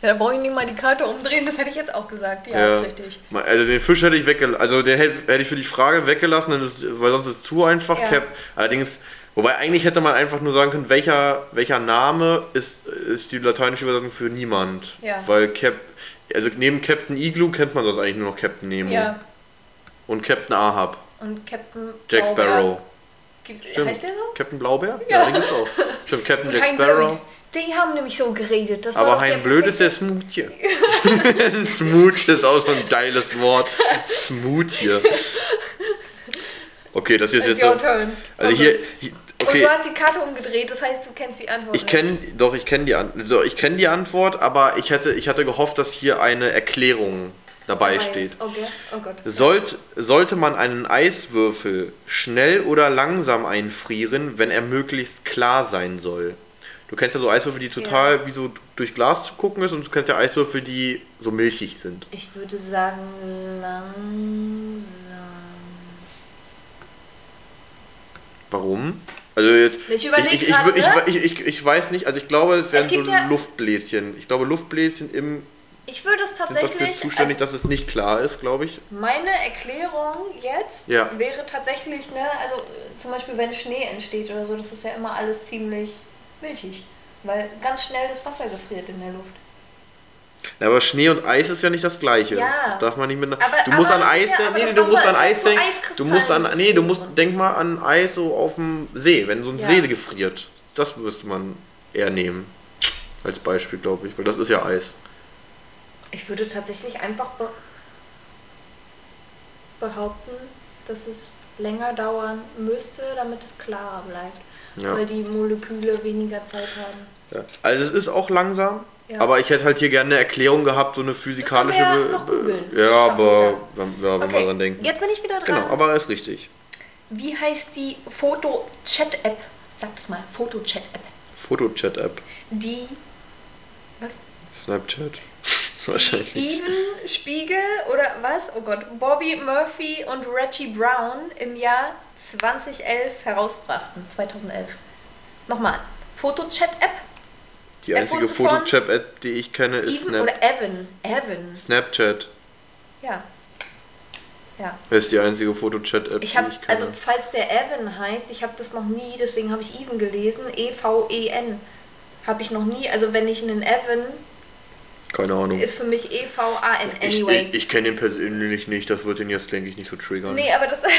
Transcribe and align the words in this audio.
Ja, 0.01 0.09
da 0.09 0.13
brauche 0.15 0.33
ich 0.33 0.39
nicht 0.39 0.53
mal 0.55 0.65
die 0.65 0.73
Karte 0.75 1.05
umdrehen, 1.05 1.45
das 1.45 1.57
hätte 1.57 1.69
ich 1.69 1.75
jetzt 1.75 1.93
auch 1.93 2.07
gesagt. 2.07 2.47
Ja, 2.47 2.57
Ja. 2.59 2.79
ist 2.81 2.87
richtig. 2.87 3.19
Also 3.33 3.65
den 3.65 3.79
Fisch 3.79 4.01
hätte 4.01 4.15
ich 4.15 4.25
weggelassen, 4.25 4.59
also 4.61 4.81
den 4.81 4.97
hätte 4.97 5.37
ich 5.41 5.47
für 5.47 5.55
die 5.55 5.63
Frage 5.63 6.07
weggelassen, 6.07 6.51
das, 6.59 6.83
weil 6.99 7.11
sonst 7.11 7.27
ist 7.27 7.37
es 7.37 7.43
zu 7.43 7.63
einfach. 7.65 7.99
Ja. 7.99 8.07
Cap. 8.07 8.23
Allerdings, 8.55 8.97
wobei 9.35 9.55
eigentlich 9.57 9.85
hätte 9.85 10.01
man 10.01 10.13
einfach 10.15 10.41
nur 10.41 10.53
sagen 10.53 10.71
können, 10.71 10.89
welcher, 10.89 11.43
welcher 11.51 11.79
Name 11.79 12.43
ist, 12.53 12.85
ist 12.87 13.31
die 13.31 13.37
lateinische 13.37 13.83
Übersetzung 13.85 14.11
für 14.11 14.25
niemand. 14.29 14.93
Ja. 15.03 15.21
Weil 15.27 15.49
Cap, 15.49 15.75
also 16.33 16.49
neben 16.57 16.81
Captain 16.81 17.15
Igloo 17.17 17.49
kennt 17.51 17.75
man 17.75 17.83
sonst 17.85 17.99
eigentlich 17.99 18.17
nur 18.17 18.29
noch 18.31 18.37
Captain 18.37 18.69
Nemo. 18.69 18.91
Ja. 18.91 19.19
Und 20.07 20.23
Captain 20.23 20.55
Ahab. 20.55 20.97
Und 21.19 21.45
Captain 21.45 21.89
Jack. 22.09 22.25
Sparrow. 22.25 22.79
Stimmt. 23.45 23.89
heißt 23.89 24.03
der 24.03 24.09
so? 24.09 24.33
Captain 24.35 24.57
Blaubeer? 24.57 24.99
Ja. 25.09 25.25
den 25.25 25.33
gibt's 25.35 25.51
auch. 25.51 25.67
Stimmt, 26.07 26.25
Captain 26.25 26.51
Jack 26.53 26.65
Sparrow. 26.73 27.09
Blöd. 27.09 27.19
Die 27.53 27.73
haben 27.73 27.93
nämlich 27.93 28.15
so 28.17 28.31
geredet. 28.31 28.85
Das 28.85 28.95
Aber 28.95 29.13
doch 29.13 29.21
der 29.23 29.33
Hein 29.35 29.43
Blöd 29.43 29.65
ist 29.67 29.79
der 29.79 29.89
Smoothie. 29.89 30.47
Smooch 31.65 32.27
ist 32.27 32.45
auch 32.45 32.65
so 32.65 32.71
ein 32.71 32.87
geiles 32.87 33.37
Wort. 33.39 33.67
Smoothie. 34.07 34.99
Okay, 36.93 37.17
das 37.17 37.33
ist 37.33 37.47
It's 37.47 37.59
jetzt 37.59 37.63
your 37.63 37.73
so. 37.73 37.79
turn. 37.79 38.11
Also 38.37 38.55
hier, 38.55 38.79
hier 38.99 39.11
Und 39.39 39.47
okay. 39.47 39.61
du 39.61 39.69
hast 39.69 39.85
die 39.85 39.93
Karte 39.93 40.19
umgedreht, 40.19 40.69
das 40.69 40.81
heißt, 40.81 41.05
du 41.05 41.09
kennst 41.15 41.41
die 41.41 41.49
Antwort 41.49 41.75
Ich 41.75 41.85
kenne, 41.87 42.17
doch, 42.37 42.53
ich 42.53 42.65
kenne 42.65 42.85
die, 42.85 42.95
An 42.95 43.11
so, 43.25 43.43
ich 43.43 43.55
kenn 43.55 43.77
die 43.77 43.87
Antwort, 43.87 44.41
aber 44.41 44.77
ich 44.77 44.89
hätte, 44.89 45.13
ich 45.13 45.27
hatte 45.27 45.45
gehofft, 45.45 45.77
dass 45.77 45.91
hier 45.93 46.21
eine 46.21 46.51
Erklärung 46.51 47.31
dabei 47.67 47.93
nicht. 47.93 48.09
steht. 48.09 48.31
Okay, 48.39 48.65
oh 48.93 48.99
Gott. 48.99 49.15
Sollt, 49.25 49.77
sollte 49.95 50.35
man 50.35 50.55
einen 50.55 50.85
Eiswürfel 50.85 51.93
schnell 52.05 52.61
oder 52.61 52.89
langsam 52.89 53.45
einfrieren, 53.45 54.37
wenn 54.37 54.51
er 54.51 54.61
möglichst 54.61 55.25
klar 55.25 55.67
sein 55.69 55.97
soll? 55.99 56.35
Du 56.88 56.95
kennst 56.95 57.13
ja 57.15 57.21
so 57.21 57.29
Eiswürfel, 57.29 57.60
die 57.62 57.69
total 57.69 58.27
wie 58.27 58.31
so 58.34 58.51
durch 58.75 58.93
Glas 58.93 59.25
zu 59.27 59.34
gucken 59.36 59.63
ist 59.63 59.71
und 59.71 59.86
du 59.86 59.89
kennst 59.89 60.10
ja 60.10 60.17
Eiswürfel, 60.17 60.62
die 60.62 61.01
so 61.19 61.31
milchig 61.31 61.77
sind. 61.79 62.05
Ich 62.12 62.36
würde 62.36 62.57
sagen, 62.57 62.99
langsam. 63.62 64.81
Warum? 68.49 68.99
Also 69.36 69.49
jetzt, 69.49 69.79
Ich 69.89 70.05
überleg 70.05 70.34
ich, 70.34 70.49
ich, 70.49 70.53
grad, 70.53 70.75
ich, 70.75 70.86
ne? 70.86 71.03
ich, 71.05 71.15
ich, 71.15 71.25
ich, 71.39 71.47
ich 71.47 71.63
weiß 71.65 71.91
nicht, 71.91 72.05
also 72.05 72.17
ich 72.17 72.27
glaube, 72.27 72.55
es 72.55 72.71
wären 72.73 72.89
so 72.89 72.95
gibt 72.95 73.07
ja- 73.07 73.25
Luftbläschen. 73.27 74.17
Ich 74.17 74.27
glaube, 74.27 74.43
Luftbläschen 74.43 75.13
im, 75.13 75.43
Ich 75.86 76.03
würde 76.03 76.23
es 76.23 76.29
sind 76.29 76.39
dafür 76.41 76.60
tatsächlich. 76.60 76.99
zuständig, 76.99 77.39
also 77.39 77.53
dass 77.53 77.53
es 77.53 77.63
nicht 77.63 77.88
klar 77.88 78.19
ist, 78.19 78.41
glaube 78.41 78.65
ich. 78.65 78.79
meine 78.89 79.29
Erklärung 79.29 80.17
jetzt 80.41 80.89
Ja. 80.89 81.10
wäre 81.17 81.45
tatsächlich, 81.45 82.12
ne, 82.12 82.25
also 82.43 82.62
zum 82.97 83.12
Beispiel, 83.12 83.38
wenn 83.38 83.53
Schnee 83.53 83.84
entsteht 83.89 84.29
oder 84.29 84.43
so, 84.43 84.57
das 84.57 84.73
ist 84.73 84.84
ja 84.84 84.91
immer 84.97 85.13
alles 85.15 85.45
ziemlich 85.45 85.91
milchig. 86.41 86.84
Weil 87.23 87.49
ganz 87.62 87.86
schnell 87.86 88.08
das 88.10 88.25
Wasser 88.25 88.45
gefriert 88.49 88.89
in 88.89 88.99
der 88.99 89.12
Luft. 89.12 89.36
Ja, 90.60 90.67
aber 90.67 90.82
Schnee 90.82 91.08
und 91.10 91.23
Eis 91.23 91.49
ist 91.49 91.62
ja 91.62 91.69
nicht 91.69 91.84
das 91.84 91.99
gleiche. 91.99 92.36
Ja. 92.36 92.51
Das 92.65 92.80
darf 92.80 92.97
man 92.97 93.08
nicht 93.08 93.19
mit. 93.19 93.32
Aber- 93.32 93.43
du 93.63 93.71
musst 93.73 93.91
aber 93.91 94.04
an 94.06 94.10
Eis 94.10 94.30
denken. 94.36 94.54
Nee, 94.56 94.73
du 94.73 94.84
musst 94.88 95.06
an 95.06 95.15
Eis 95.15 95.43
denken. 95.43 95.62
Du 95.97 96.06
musst 96.06 96.32
an. 96.32 96.58
Nee, 96.58 96.73
du 96.73 96.82
musst 96.82 97.04
denk 97.15 97.36
mal 97.36 97.54
an 97.54 97.82
Eis 97.84 98.15
so 98.15 98.36
auf 98.36 98.56
dem 98.56 98.88
See, 98.95 99.27
wenn 99.27 99.43
so 99.43 99.51
ein 99.51 99.60
Ja. 99.60 99.67
See 99.67 99.82
gefriert. 99.88 100.47
Das 100.73 100.97
müsste 100.97 101.27
man 101.27 101.56
eher 101.93 102.10
nehmen. 102.10 102.47
Als 103.23 103.38
Beispiel, 103.38 103.77
glaube 103.77 104.08
ich, 104.08 104.17
weil 104.17 104.25
das 104.25 104.38
ist 104.38 104.49
ja 104.49 104.65
Eis. 104.65 104.93
Ich 106.10 106.27
würde 106.27 106.49
tatsächlich 106.49 106.99
einfach 106.99 107.27
be 107.32 107.47
behaupten, 109.80 110.32
dass 110.88 111.08
es 111.08 111.36
länger 111.58 111.93
dauern 111.93 112.41
müsste, 112.58 113.04
damit 113.15 113.43
es 113.43 113.58
klarer 113.58 114.04
bleibt. 114.08 114.38
Ja. 114.75 114.95
Weil 114.95 115.05
die 115.05 115.23
Moleküle 115.23 116.03
weniger 116.03 116.45
Zeit 116.47 116.67
haben. 116.77 117.07
Ja. 117.31 117.45
Also 117.62 117.84
es 117.86 117.91
ist 117.91 118.07
auch 118.07 118.29
langsam, 118.29 118.81
aber 119.17 119.39
ich 119.39 119.49
hätte 119.49 119.65
halt 119.65 119.79
hier 119.79 119.89
gerne 119.89 120.15
eine 120.15 120.19
Erklärung 120.19 120.63
gehabt, 120.63 120.95
so 120.95 121.01
eine 121.01 121.13
physikalische. 121.13 121.79
Ja 121.79 121.95
noch 121.95 122.25
googeln. 122.25 122.63
ja, 122.75 123.07
aber 123.07 123.55
wenn, 123.75 123.95
ja, 124.01 124.19
wenn 124.19 124.31
wir 124.31 124.45
dran 124.45 124.60
denken. 124.60 124.84
jetzt 124.86 124.99
bin 124.99 125.10
ich 125.10 125.23
wieder 125.23 125.39
dran. 125.39 125.55
Genau, 125.55 125.67
aber 125.67 125.89
er 125.89 125.95
ist 125.95 126.10
richtig. 126.10 126.49
Wie 127.10 127.36
heißt 127.36 127.67
die 127.75 127.97
Foto-Chat-App? 128.10 129.38
Sag 129.79 129.95
das 129.95 130.07
mal, 130.07 130.23
Foto-Chat-App. 130.31 131.01
Fotochat-App. 131.36 132.21
Die. 132.51 132.88
Was? 133.99 134.19
Snapchat. 134.63 135.19
Wahrscheinlich. 135.88 136.36
Even 136.36 137.07
Spiegel 137.07 137.57
oder 137.91 138.15
was? 138.21 138.51
Oh 138.55 138.62
Gott. 138.62 138.86
Bobby 138.99 139.36
Murphy 139.36 140.05
und 140.05 140.25
Reggie 140.27 140.67
Brown 140.67 141.31
im 141.39 141.55
Jahr 141.55 141.95
2011 142.31 143.25
herausbrachten. 143.25 144.05
2011. 144.15 144.67
Nochmal. 145.47 145.79
Foto-Chat-App? 146.15 146.91
Die 147.86 147.95
einzige 147.95 148.29
Fotochat-App, 148.29 149.21
die 149.21 149.31
ich 149.31 149.53
kenne, 149.53 149.79
ist 149.79 150.01
Even 150.03 150.10
Snap 150.10 150.21
oder 150.21 150.36
Evan? 150.43 150.88
Evan. 151.01 151.55
Snapchat. 151.57 152.27
Ja. 153.01 153.23
Ja. 154.60 154.77
Das 154.91 155.05
ist 155.05 155.12
die 155.12 155.17
einzige 155.19 155.55
Fotochat-App, 155.55 156.23
Ich 156.23 156.34
die 156.34 156.38
ich 156.38 156.62
kenne. 156.62 156.67
also 156.67 156.88
falls 156.93 157.31
der 157.31 157.49
Evan 157.49 157.97
heißt, 157.97 158.29
ich 158.29 158.43
habe 158.43 158.53
das 158.55 158.73
noch 158.73 158.86
nie, 158.86 159.15
deswegen 159.19 159.51
habe 159.51 159.63
ich 159.63 159.81
Even 159.81 159.97
gelesen. 159.97 160.43
E-V-E-N. 160.55 161.60
Habe 162.27 162.41
ich 162.43 162.51
noch 162.51 162.65
nie, 162.65 162.88
also 162.88 163.13
wenn 163.13 163.27
ich 163.27 163.41
einen 163.41 163.63
Evan, 163.63 164.03
Keine 165.12 165.34
Ahnung. 165.34 165.60
ist 165.60 165.73
für 165.73 165.86
mich 165.86 166.12
E-V-A-N 166.12 166.91
ich 167.01 167.15
anyway. 167.23 167.47
ich, 167.51 167.57
ich 167.63 167.67
kenne 167.69 167.88
ihn 167.88 167.95
persönlich 167.95 168.67
nicht, 168.67 168.91
das 168.91 169.05
wird 169.05 169.19
ihn 169.19 169.31
jetzt, 169.31 169.51
denke 169.51 169.71
ich, 169.71 169.77
nicht 169.77 169.89
so 169.89 169.95
triggern. 169.95 170.36
Nee, 170.36 170.53
aber 170.53 170.67
das. 170.67 170.81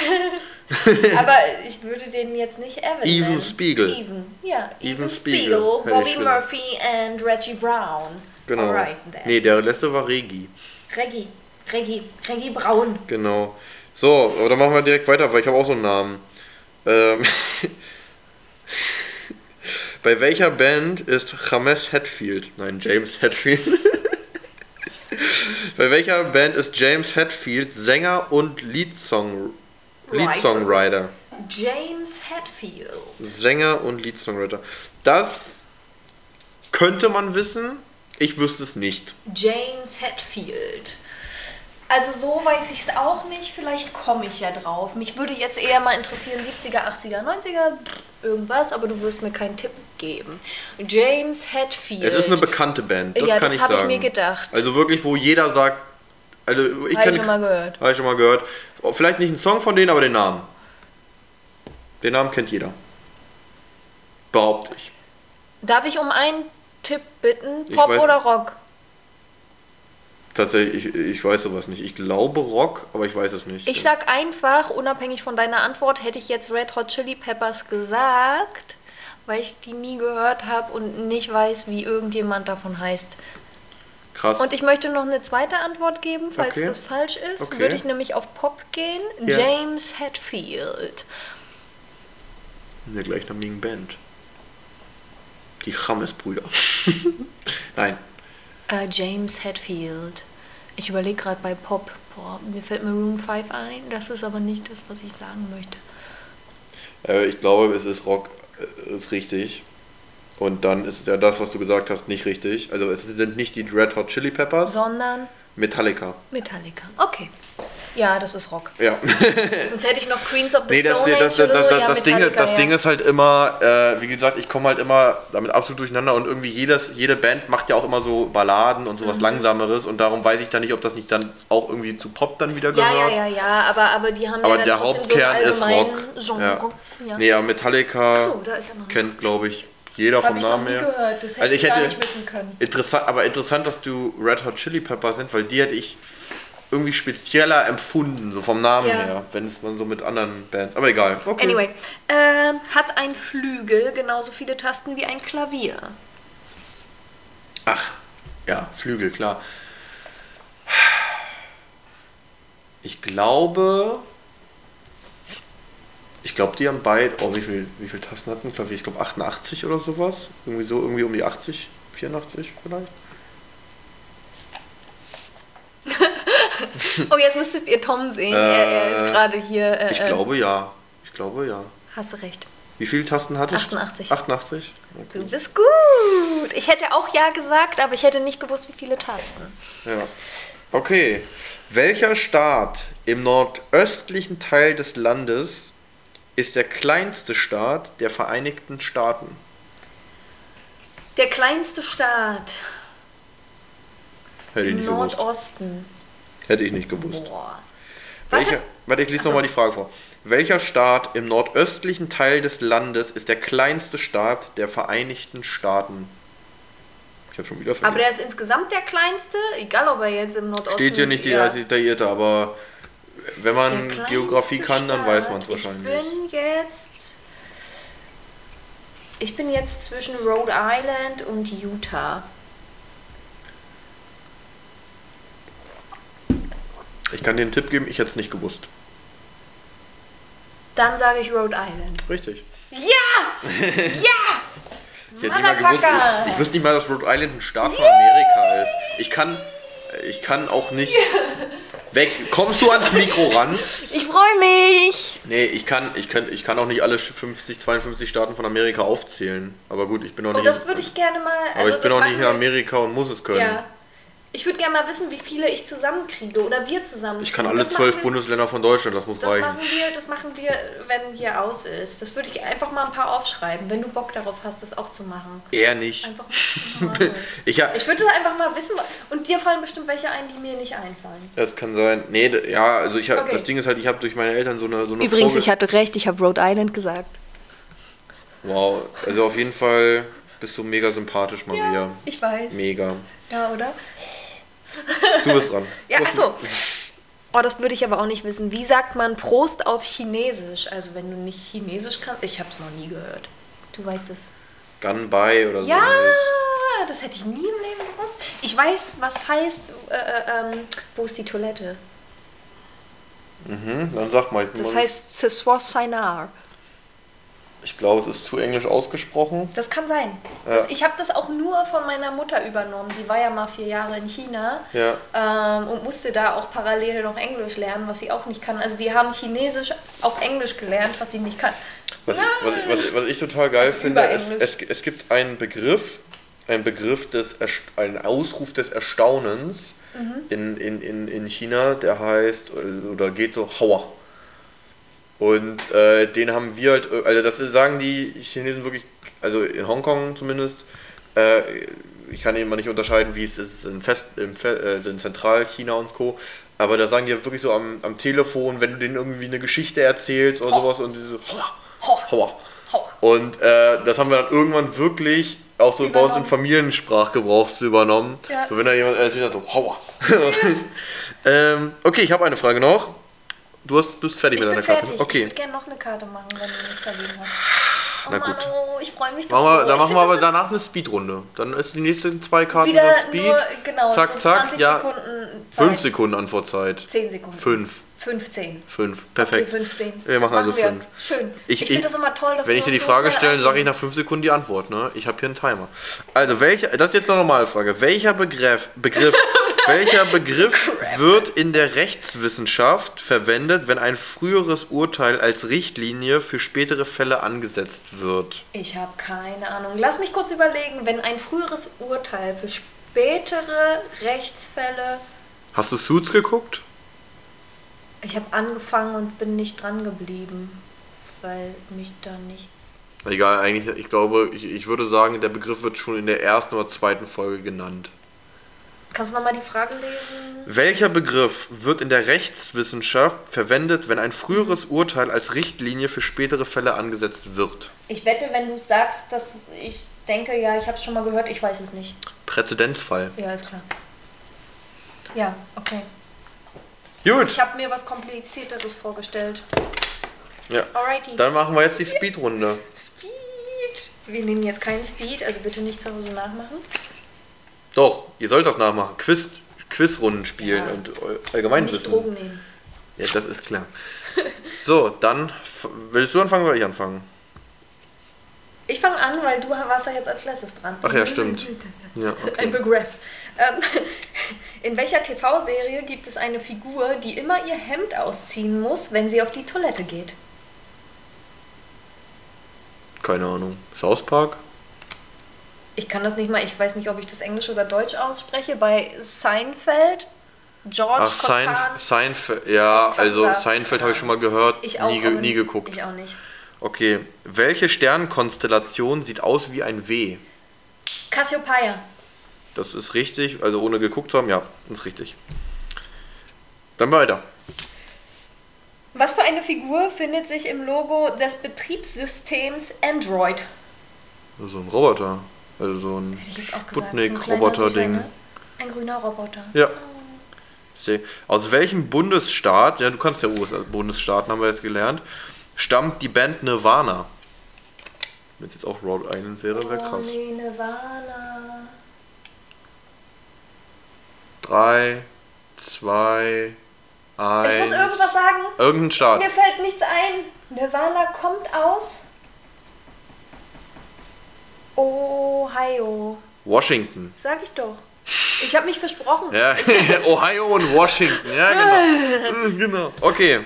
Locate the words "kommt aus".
541.12-542.04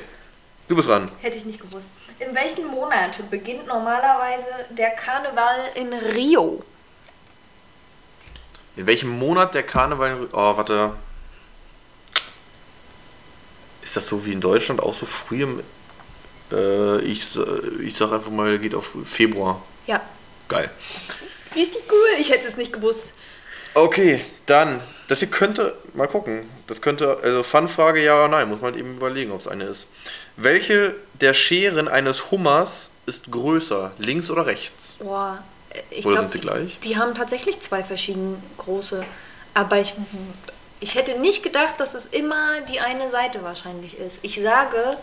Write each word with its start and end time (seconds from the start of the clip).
Du 0.69 0.75
bist 0.75 0.89
dran. 0.89 1.11
Hätte 1.21 1.37
ich 1.37 1.45
nicht 1.45 1.61
gewusst. 1.61 1.91
In 2.19 2.35
welchem 2.35 2.67
Monat 2.67 3.19
beginnt 3.31 3.67
normalerweise 3.67 4.49
der 4.71 4.91
Karneval 4.91 5.59
in 5.75 5.93
Rio? 5.93 6.63
In 8.77 8.87
welchem 8.87 9.11
Monat 9.11 9.55
der 9.55 9.63
Karneval. 9.63 10.29
Oh, 10.33 10.57
warte. 10.57 10.93
Ist 13.83 13.97
das 13.97 14.09
so 14.09 14.25
wie 14.25 14.33
in 14.33 14.41
Deutschland 14.41 14.83
auch 14.83 14.95
so 14.95 15.07
früh 15.07 15.43
im. 15.43 15.63
Äh, 16.51 17.01
ich, 17.01 17.37
ich 17.81 17.97
sag 17.97 18.13
einfach 18.13 18.31
mal, 18.31 18.59
geht 18.59 18.75
auf 18.75 18.93
Februar. 19.05 19.63
Ja. 19.87 20.01
Geil. 20.49 20.71
Richtig 21.55 21.83
cool. 21.91 22.21
Ich 22.21 22.31
hätte 22.31 22.49
es 22.49 22.57
nicht 22.57 22.73
gewusst. 22.73 23.13
Okay, 23.75 24.25
dann. 24.47 24.81
Das 25.09 25.21
hier 25.21 25.29
könnte. 25.29 25.77
Mal 25.95 26.09
gucken. 26.09 26.49
Das 26.67 26.81
könnte. 26.81 27.19
Also, 27.23 27.43
Fun-Frage 27.43 28.03
ja 28.03 28.17
oder 28.25 28.29
nein. 28.29 28.49
Muss 28.49 28.61
man 28.61 28.73
halt 28.73 28.81
eben 28.81 28.97
überlegen, 28.97 29.33
ob 29.33 29.41
es 29.41 29.49
eine 29.49 29.65
ist. 29.65 29.87
Welche 30.37 30.95
der 31.21 31.35
Scheren 31.35 31.89
eines 31.89 32.31
Hummers 32.31 32.91
ist 33.07 33.31
größer? 33.31 33.93
Links 33.99 34.31
oder 34.31 34.47
rechts? 34.47 34.97
Boah. 34.99 35.43
Ich 35.91 36.07
Oder 36.07 36.17
glaub, 36.17 36.31
sind 36.31 36.33
sie 36.33 36.47
gleich? 36.47 36.79
Die 36.81 36.97
haben 36.97 37.15
tatsächlich 37.15 37.61
zwei 37.61 37.83
verschiedene 37.83 38.37
große. 38.59 39.05
Aber 39.55 39.79
ich, 39.79 39.95
ich 40.81 40.95
hätte 40.95 41.19
nicht 41.19 41.43
gedacht, 41.43 41.75
dass 41.79 41.95
es 41.95 42.07
immer 42.07 42.61
die 42.63 42.81
eine 42.81 43.11
Seite 43.11 43.43
wahrscheinlich 43.43 43.99
ist. 43.99 44.19
Ich 44.23 44.41
sage, 44.41 44.97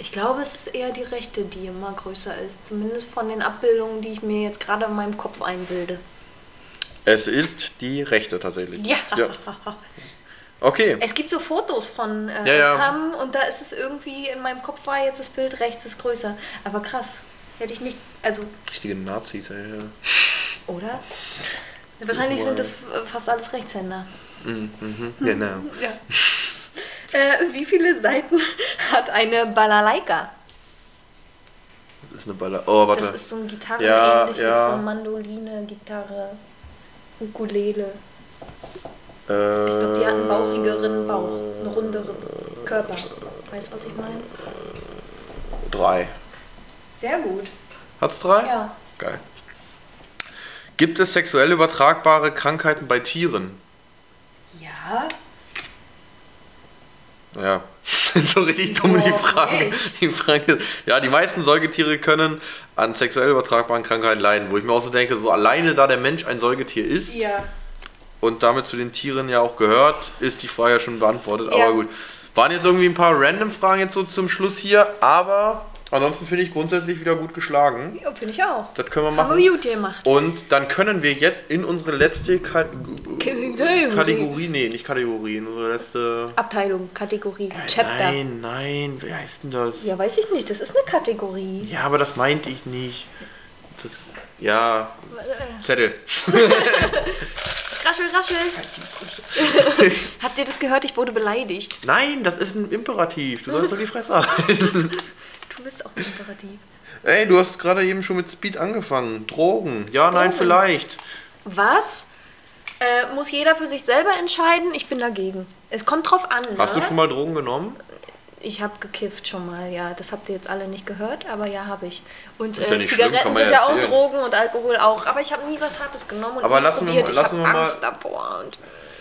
ich 0.00 0.12
glaube, 0.12 0.40
es 0.40 0.54
ist 0.54 0.74
eher 0.74 0.90
die 0.92 1.02
rechte, 1.02 1.44
die 1.44 1.66
immer 1.66 1.92
größer 1.92 2.34
ist. 2.40 2.66
Zumindest 2.66 3.10
von 3.10 3.28
den 3.28 3.42
Abbildungen, 3.42 4.00
die 4.00 4.08
ich 4.08 4.22
mir 4.22 4.42
jetzt 4.42 4.58
gerade 4.58 4.86
in 4.86 4.96
meinem 4.96 5.18
Kopf 5.18 5.42
einbilde. 5.42 5.98
Es 7.04 7.26
ist 7.26 7.80
die 7.80 8.02
rechte 8.02 8.40
tatsächlich. 8.40 8.86
Ja. 8.86 8.96
Okay. 10.62 10.96
Es 11.00 11.14
gibt 11.14 11.30
so 11.30 11.38
Fotos 11.38 11.88
von 11.88 12.28
äh, 12.28 12.46
Ja, 12.46 12.54
ja. 12.54 12.78
Hamm 12.78 13.14
und 13.14 13.34
da 13.34 13.42
ist 13.42 13.62
es 13.62 13.72
irgendwie, 13.72 14.28
in 14.28 14.42
meinem 14.42 14.62
Kopf 14.62 14.86
war 14.86 15.02
jetzt 15.02 15.18
das 15.18 15.30
Bild 15.30 15.60
rechts 15.60 15.86
ist 15.86 15.98
größer. 15.98 16.36
Aber 16.64 16.80
krass. 16.80 17.08
Hätte 17.58 17.72
ich 17.72 17.80
nicht, 17.80 17.96
also, 18.22 18.44
Richtige 18.70 18.94
Nazis, 18.94 19.50
ey. 19.50 19.64
oder? 20.66 21.00
Wahrscheinlich 22.00 22.42
sind 22.42 22.58
das 22.58 22.72
fast 23.04 23.28
alles 23.28 23.52
Rechtshänder. 23.52 24.06
Mhm, 24.44 24.70
genau. 25.20 25.56
Ja. 25.82 25.90
Äh, 27.12 27.52
wie 27.52 27.64
viele 27.64 28.00
Seiten 28.00 28.38
hat 28.92 29.10
eine 29.10 29.46
Balalaika? 29.46 30.30
Das 32.12 32.20
ist 32.22 32.26
eine 32.28 32.34
Baller. 32.34 32.62
Oh, 32.66 32.86
warte. 32.88 33.02
Das 33.04 33.14
ist 33.14 33.28
so 33.28 33.36
ein 33.36 33.46
Gitarren 33.46 33.84
Ja, 33.84 34.28
ja. 34.30 34.70
so 34.70 34.76
Mandoline, 34.76 35.64
Gitarre, 35.66 36.30
Ukulele. 37.20 37.92
äh, 39.28 39.68
Ich 39.68 39.74
glaube, 39.78 39.96
die 39.98 40.06
hat 40.06 40.14
einen 40.14 40.28
bauchigeren 40.28 41.06
Bauch, 41.06 41.28
einen 41.28 41.66
runderen 41.66 42.16
Körper. 42.64 42.94
Weißt 42.94 43.68
du, 43.68 43.72
was 43.76 43.86
ich 43.86 43.94
meine? 43.96 44.20
Drei. 45.70 46.08
Sehr 46.94 47.18
gut. 47.20 47.46
Hat's 48.00 48.20
drei? 48.20 48.44
Ja. 48.46 48.76
Geil. 48.98 49.18
Gibt 50.76 50.98
es 50.98 51.12
sexuell 51.12 51.52
übertragbare 51.52 52.32
Krankheiten 52.32 52.88
bei 52.88 53.00
Tieren? 53.00 53.58
Ja. 54.58 55.06
Ja. 57.40 57.62
so 58.34 58.42
richtig 58.42 58.74
dumm 58.74 58.94
die 58.98 59.10
Frage. 59.10 59.70
Die 60.00 60.08
Frage 60.10 60.52
ist, 60.54 60.66
ja, 60.86 61.00
die 61.00 61.08
meisten 61.08 61.42
Säugetiere 61.42 61.98
können 61.98 62.40
an 62.76 62.94
sexuell 62.94 63.30
übertragbaren 63.30 63.82
Krankheiten 63.82 64.20
leiden, 64.20 64.50
wo 64.50 64.58
ich 64.58 64.64
mir 64.64 64.72
auch 64.72 64.82
so 64.82 64.90
denke, 64.90 65.18
so 65.18 65.30
alleine 65.30 65.74
da 65.74 65.86
der 65.86 65.96
Mensch 65.96 66.26
ein 66.26 66.40
Säugetier 66.40 66.84
ist 66.86 67.14
Ja. 67.14 67.44
und 68.20 68.42
damit 68.42 68.66
zu 68.66 68.76
den 68.76 68.92
Tieren 68.92 69.28
ja 69.28 69.40
auch 69.40 69.56
gehört, 69.56 70.10
ist 70.20 70.42
die 70.42 70.48
Frage 70.48 70.74
ja 70.74 70.80
schon 70.80 70.98
beantwortet. 70.98 71.52
Ja. 71.54 71.64
Aber 71.66 71.74
gut. 71.74 71.88
Waren 72.34 72.52
jetzt 72.52 72.64
irgendwie 72.64 72.86
ein 72.86 72.94
paar 72.94 73.18
random 73.20 73.50
Fragen 73.50 73.80
jetzt 73.80 73.94
so 73.94 74.02
zum 74.04 74.28
Schluss 74.28 74.58
hier, 74.58 74.94
aber 75.02 75.66
ansonsten 75.90 76.26
finde 76.26 76.44
ich 76.44 76.52
grundsätzlich 76.52 77.00
wieder 77.00 77.16
gut 77.16 77.34
geschlagen. 77.34 77.98
ja 78.02 78.12
Finde 78.14 78.34
ich 78.34 78.42
auch. 78.42 78.72
Das 78.74 78.86
können 78.86 79.06
wir 79.06 79.08
Haben 79.10 79.16
machen. 79.16 79.36
wir 79.38 79.50
gut 79.52 79.62
gemacht. 79.62 80.06
Und 80.06 80.52
dann 80.52 80.68
können 80.68 81.02
wir 81.02 81.12
jetzt 81.12 81.42
in 81.48 81.64
unsere 81.64 81.92
letzte 81.92 82.38
Ka 82.38 82.64
Kategorie, 83.18 84.48
nee, 84.48 84.68
nicht 84.68 84.84
Kategorie, 84.84 85.36
in 85.36 85.46
unsere 85.46 85.72
letzte. 85.72 86.28
Abteilung, 86.36 86.90
Kategorie, 86.94 87.50
Chapter. 87.66 88.12
Nein, 88.12 88.40
nein, 88.40 88.96
wie 89.00 89.12
heißt 89.12 89.40
denn 89.42 89.50
das? 89.50 89.84
Ja, 89.84 89.98
weiß 89.98 90.18
ich 90.18 90.30
nicht. 90.30 90.48
Das 90.50 90.60
ist 90.60 90.74
eine 90.76 90.84
Kategorie. 90.86 91.66
Ja, 91.70 91.80
aber 91.80 91.98
das 91.98 92.16
meinte 92.16 92.50
ich 92.50 92.66
nicht. 92.66 93.06
Das, 93.82 94.06
ja, 94.38 94.90
Zettel. 95.62 95.94
Rasche 96.26 96.36
Raschel, 97.84 98.06
raschel. 98.14 98.36
Habt 100.22 100.38
ihr 100.38 100.44
das 100.44 100.58
gehört? 100.58 100.84
Ich 100.84 100.96
wurde 100.96 101.12
beleidigt. 101.12 101.78
Nein, 101.86 102.22
das 102.22 102.36
ist 102.36 102.54
ein 102.54 102.70
Imperativ. 102.70 103.44
Du 103.44 103.52
sollst 103.52 103.72
doch 103.72 103.78
die 103.78 103.86
Fresse 103.86 104.14
halten. 104.14 104.90
Du 105.60 105.64
bist 105.64 105.84
auch 105.84 105.90
Imperativ. 105.94 106.58
Ey, 107.02 107.26
du 107.26 107.38
hast 107.38 107.58
gerade 107.58 107.84
eben 107.84 108.02
schon 108.02 108.16
mit 108.16 108.32
Speed 108.32 108.56
angefangen. 108.56 109.26
Drogen. 109.26 109.88
Ja, 109.92 110.10
nein, 110.10 110.30
Drogen. 110.30 110.38
vielleicht. 110.38 110.96
Was? 111.44 112.06
Äh, 112.78 113.14
muss 113.14 113.30
jeder 113.30 113.54
für 113.54 113.66
sich 113.66 113.84
selber 113.84 114.10
entscheiden? 114.18 114.72
Ich 114.72 114.86
bin 114.86 114.98
dagegen. 114.98 115.46
Es 115.68 115.84
kommt 115.84 116.10
drauf 116.10 116.30
an. 116.30 116.42
Hast 116.56 116.76
du 116.76 116.80
ne? 116.80 116.86
schon 116.86 116.96
mal 116.96 117.08
Drogen 117.08 117.34
genommen? 117.34 117.76
Ich 118.40 118.62
habe 118.62 118.72
gekifft 118.80 119.28
schon 119.28 119.44
mal, 119.46 119.70
ja. 119.70 119.92
Das 119.92 120.12
habt 120.12 120.30
ihr 120.30 120.34
jetzt 120.34 120.48
alle 120.48 120.66
nicht 120.66 120.86
gehört, 120.86 121.26
aber 121.30 121.46
ja, 121.46 121.66
habe 121.66 121.86
ich. 121.88 122.02
Und 122.38 122.56
ja 122.56 122.64
äh, 122.64 122.66
schlimm, 122.68 122.86
Zigaretten 122.86 123.34
man 123.34 123.42
sind 123.42 123.52
ja 123.52 123.58
ja 123.58 123.62
auch. 123.64 123.78
Drogen 123.80 124.16
und 124.20 124.34
Alkohol 124.34 124.78
auch. 124.78 125.04
Aber 125.04 125.20
ich 125.20 125.30
habe 125.30 125.46
nie 125.50 125.60
was 125.60 125.78
Hartes 125.78 126.08
genommen 126.08 126.38
und 126.38 126.44
Aber 126.44 126.62
lassen 126.62 126.86
wir 126.86 126.94
probiert. 126.94 127.04
mal- 127.04 127.10
ich 127.10 127.16
lassen 127.16 127.38
habe 127.42 127.48
wir 127.48 127.52
mal- 127.52 127.64
Angst 127.64 127.78
davor 127.82 128.40
und 128.42 128.58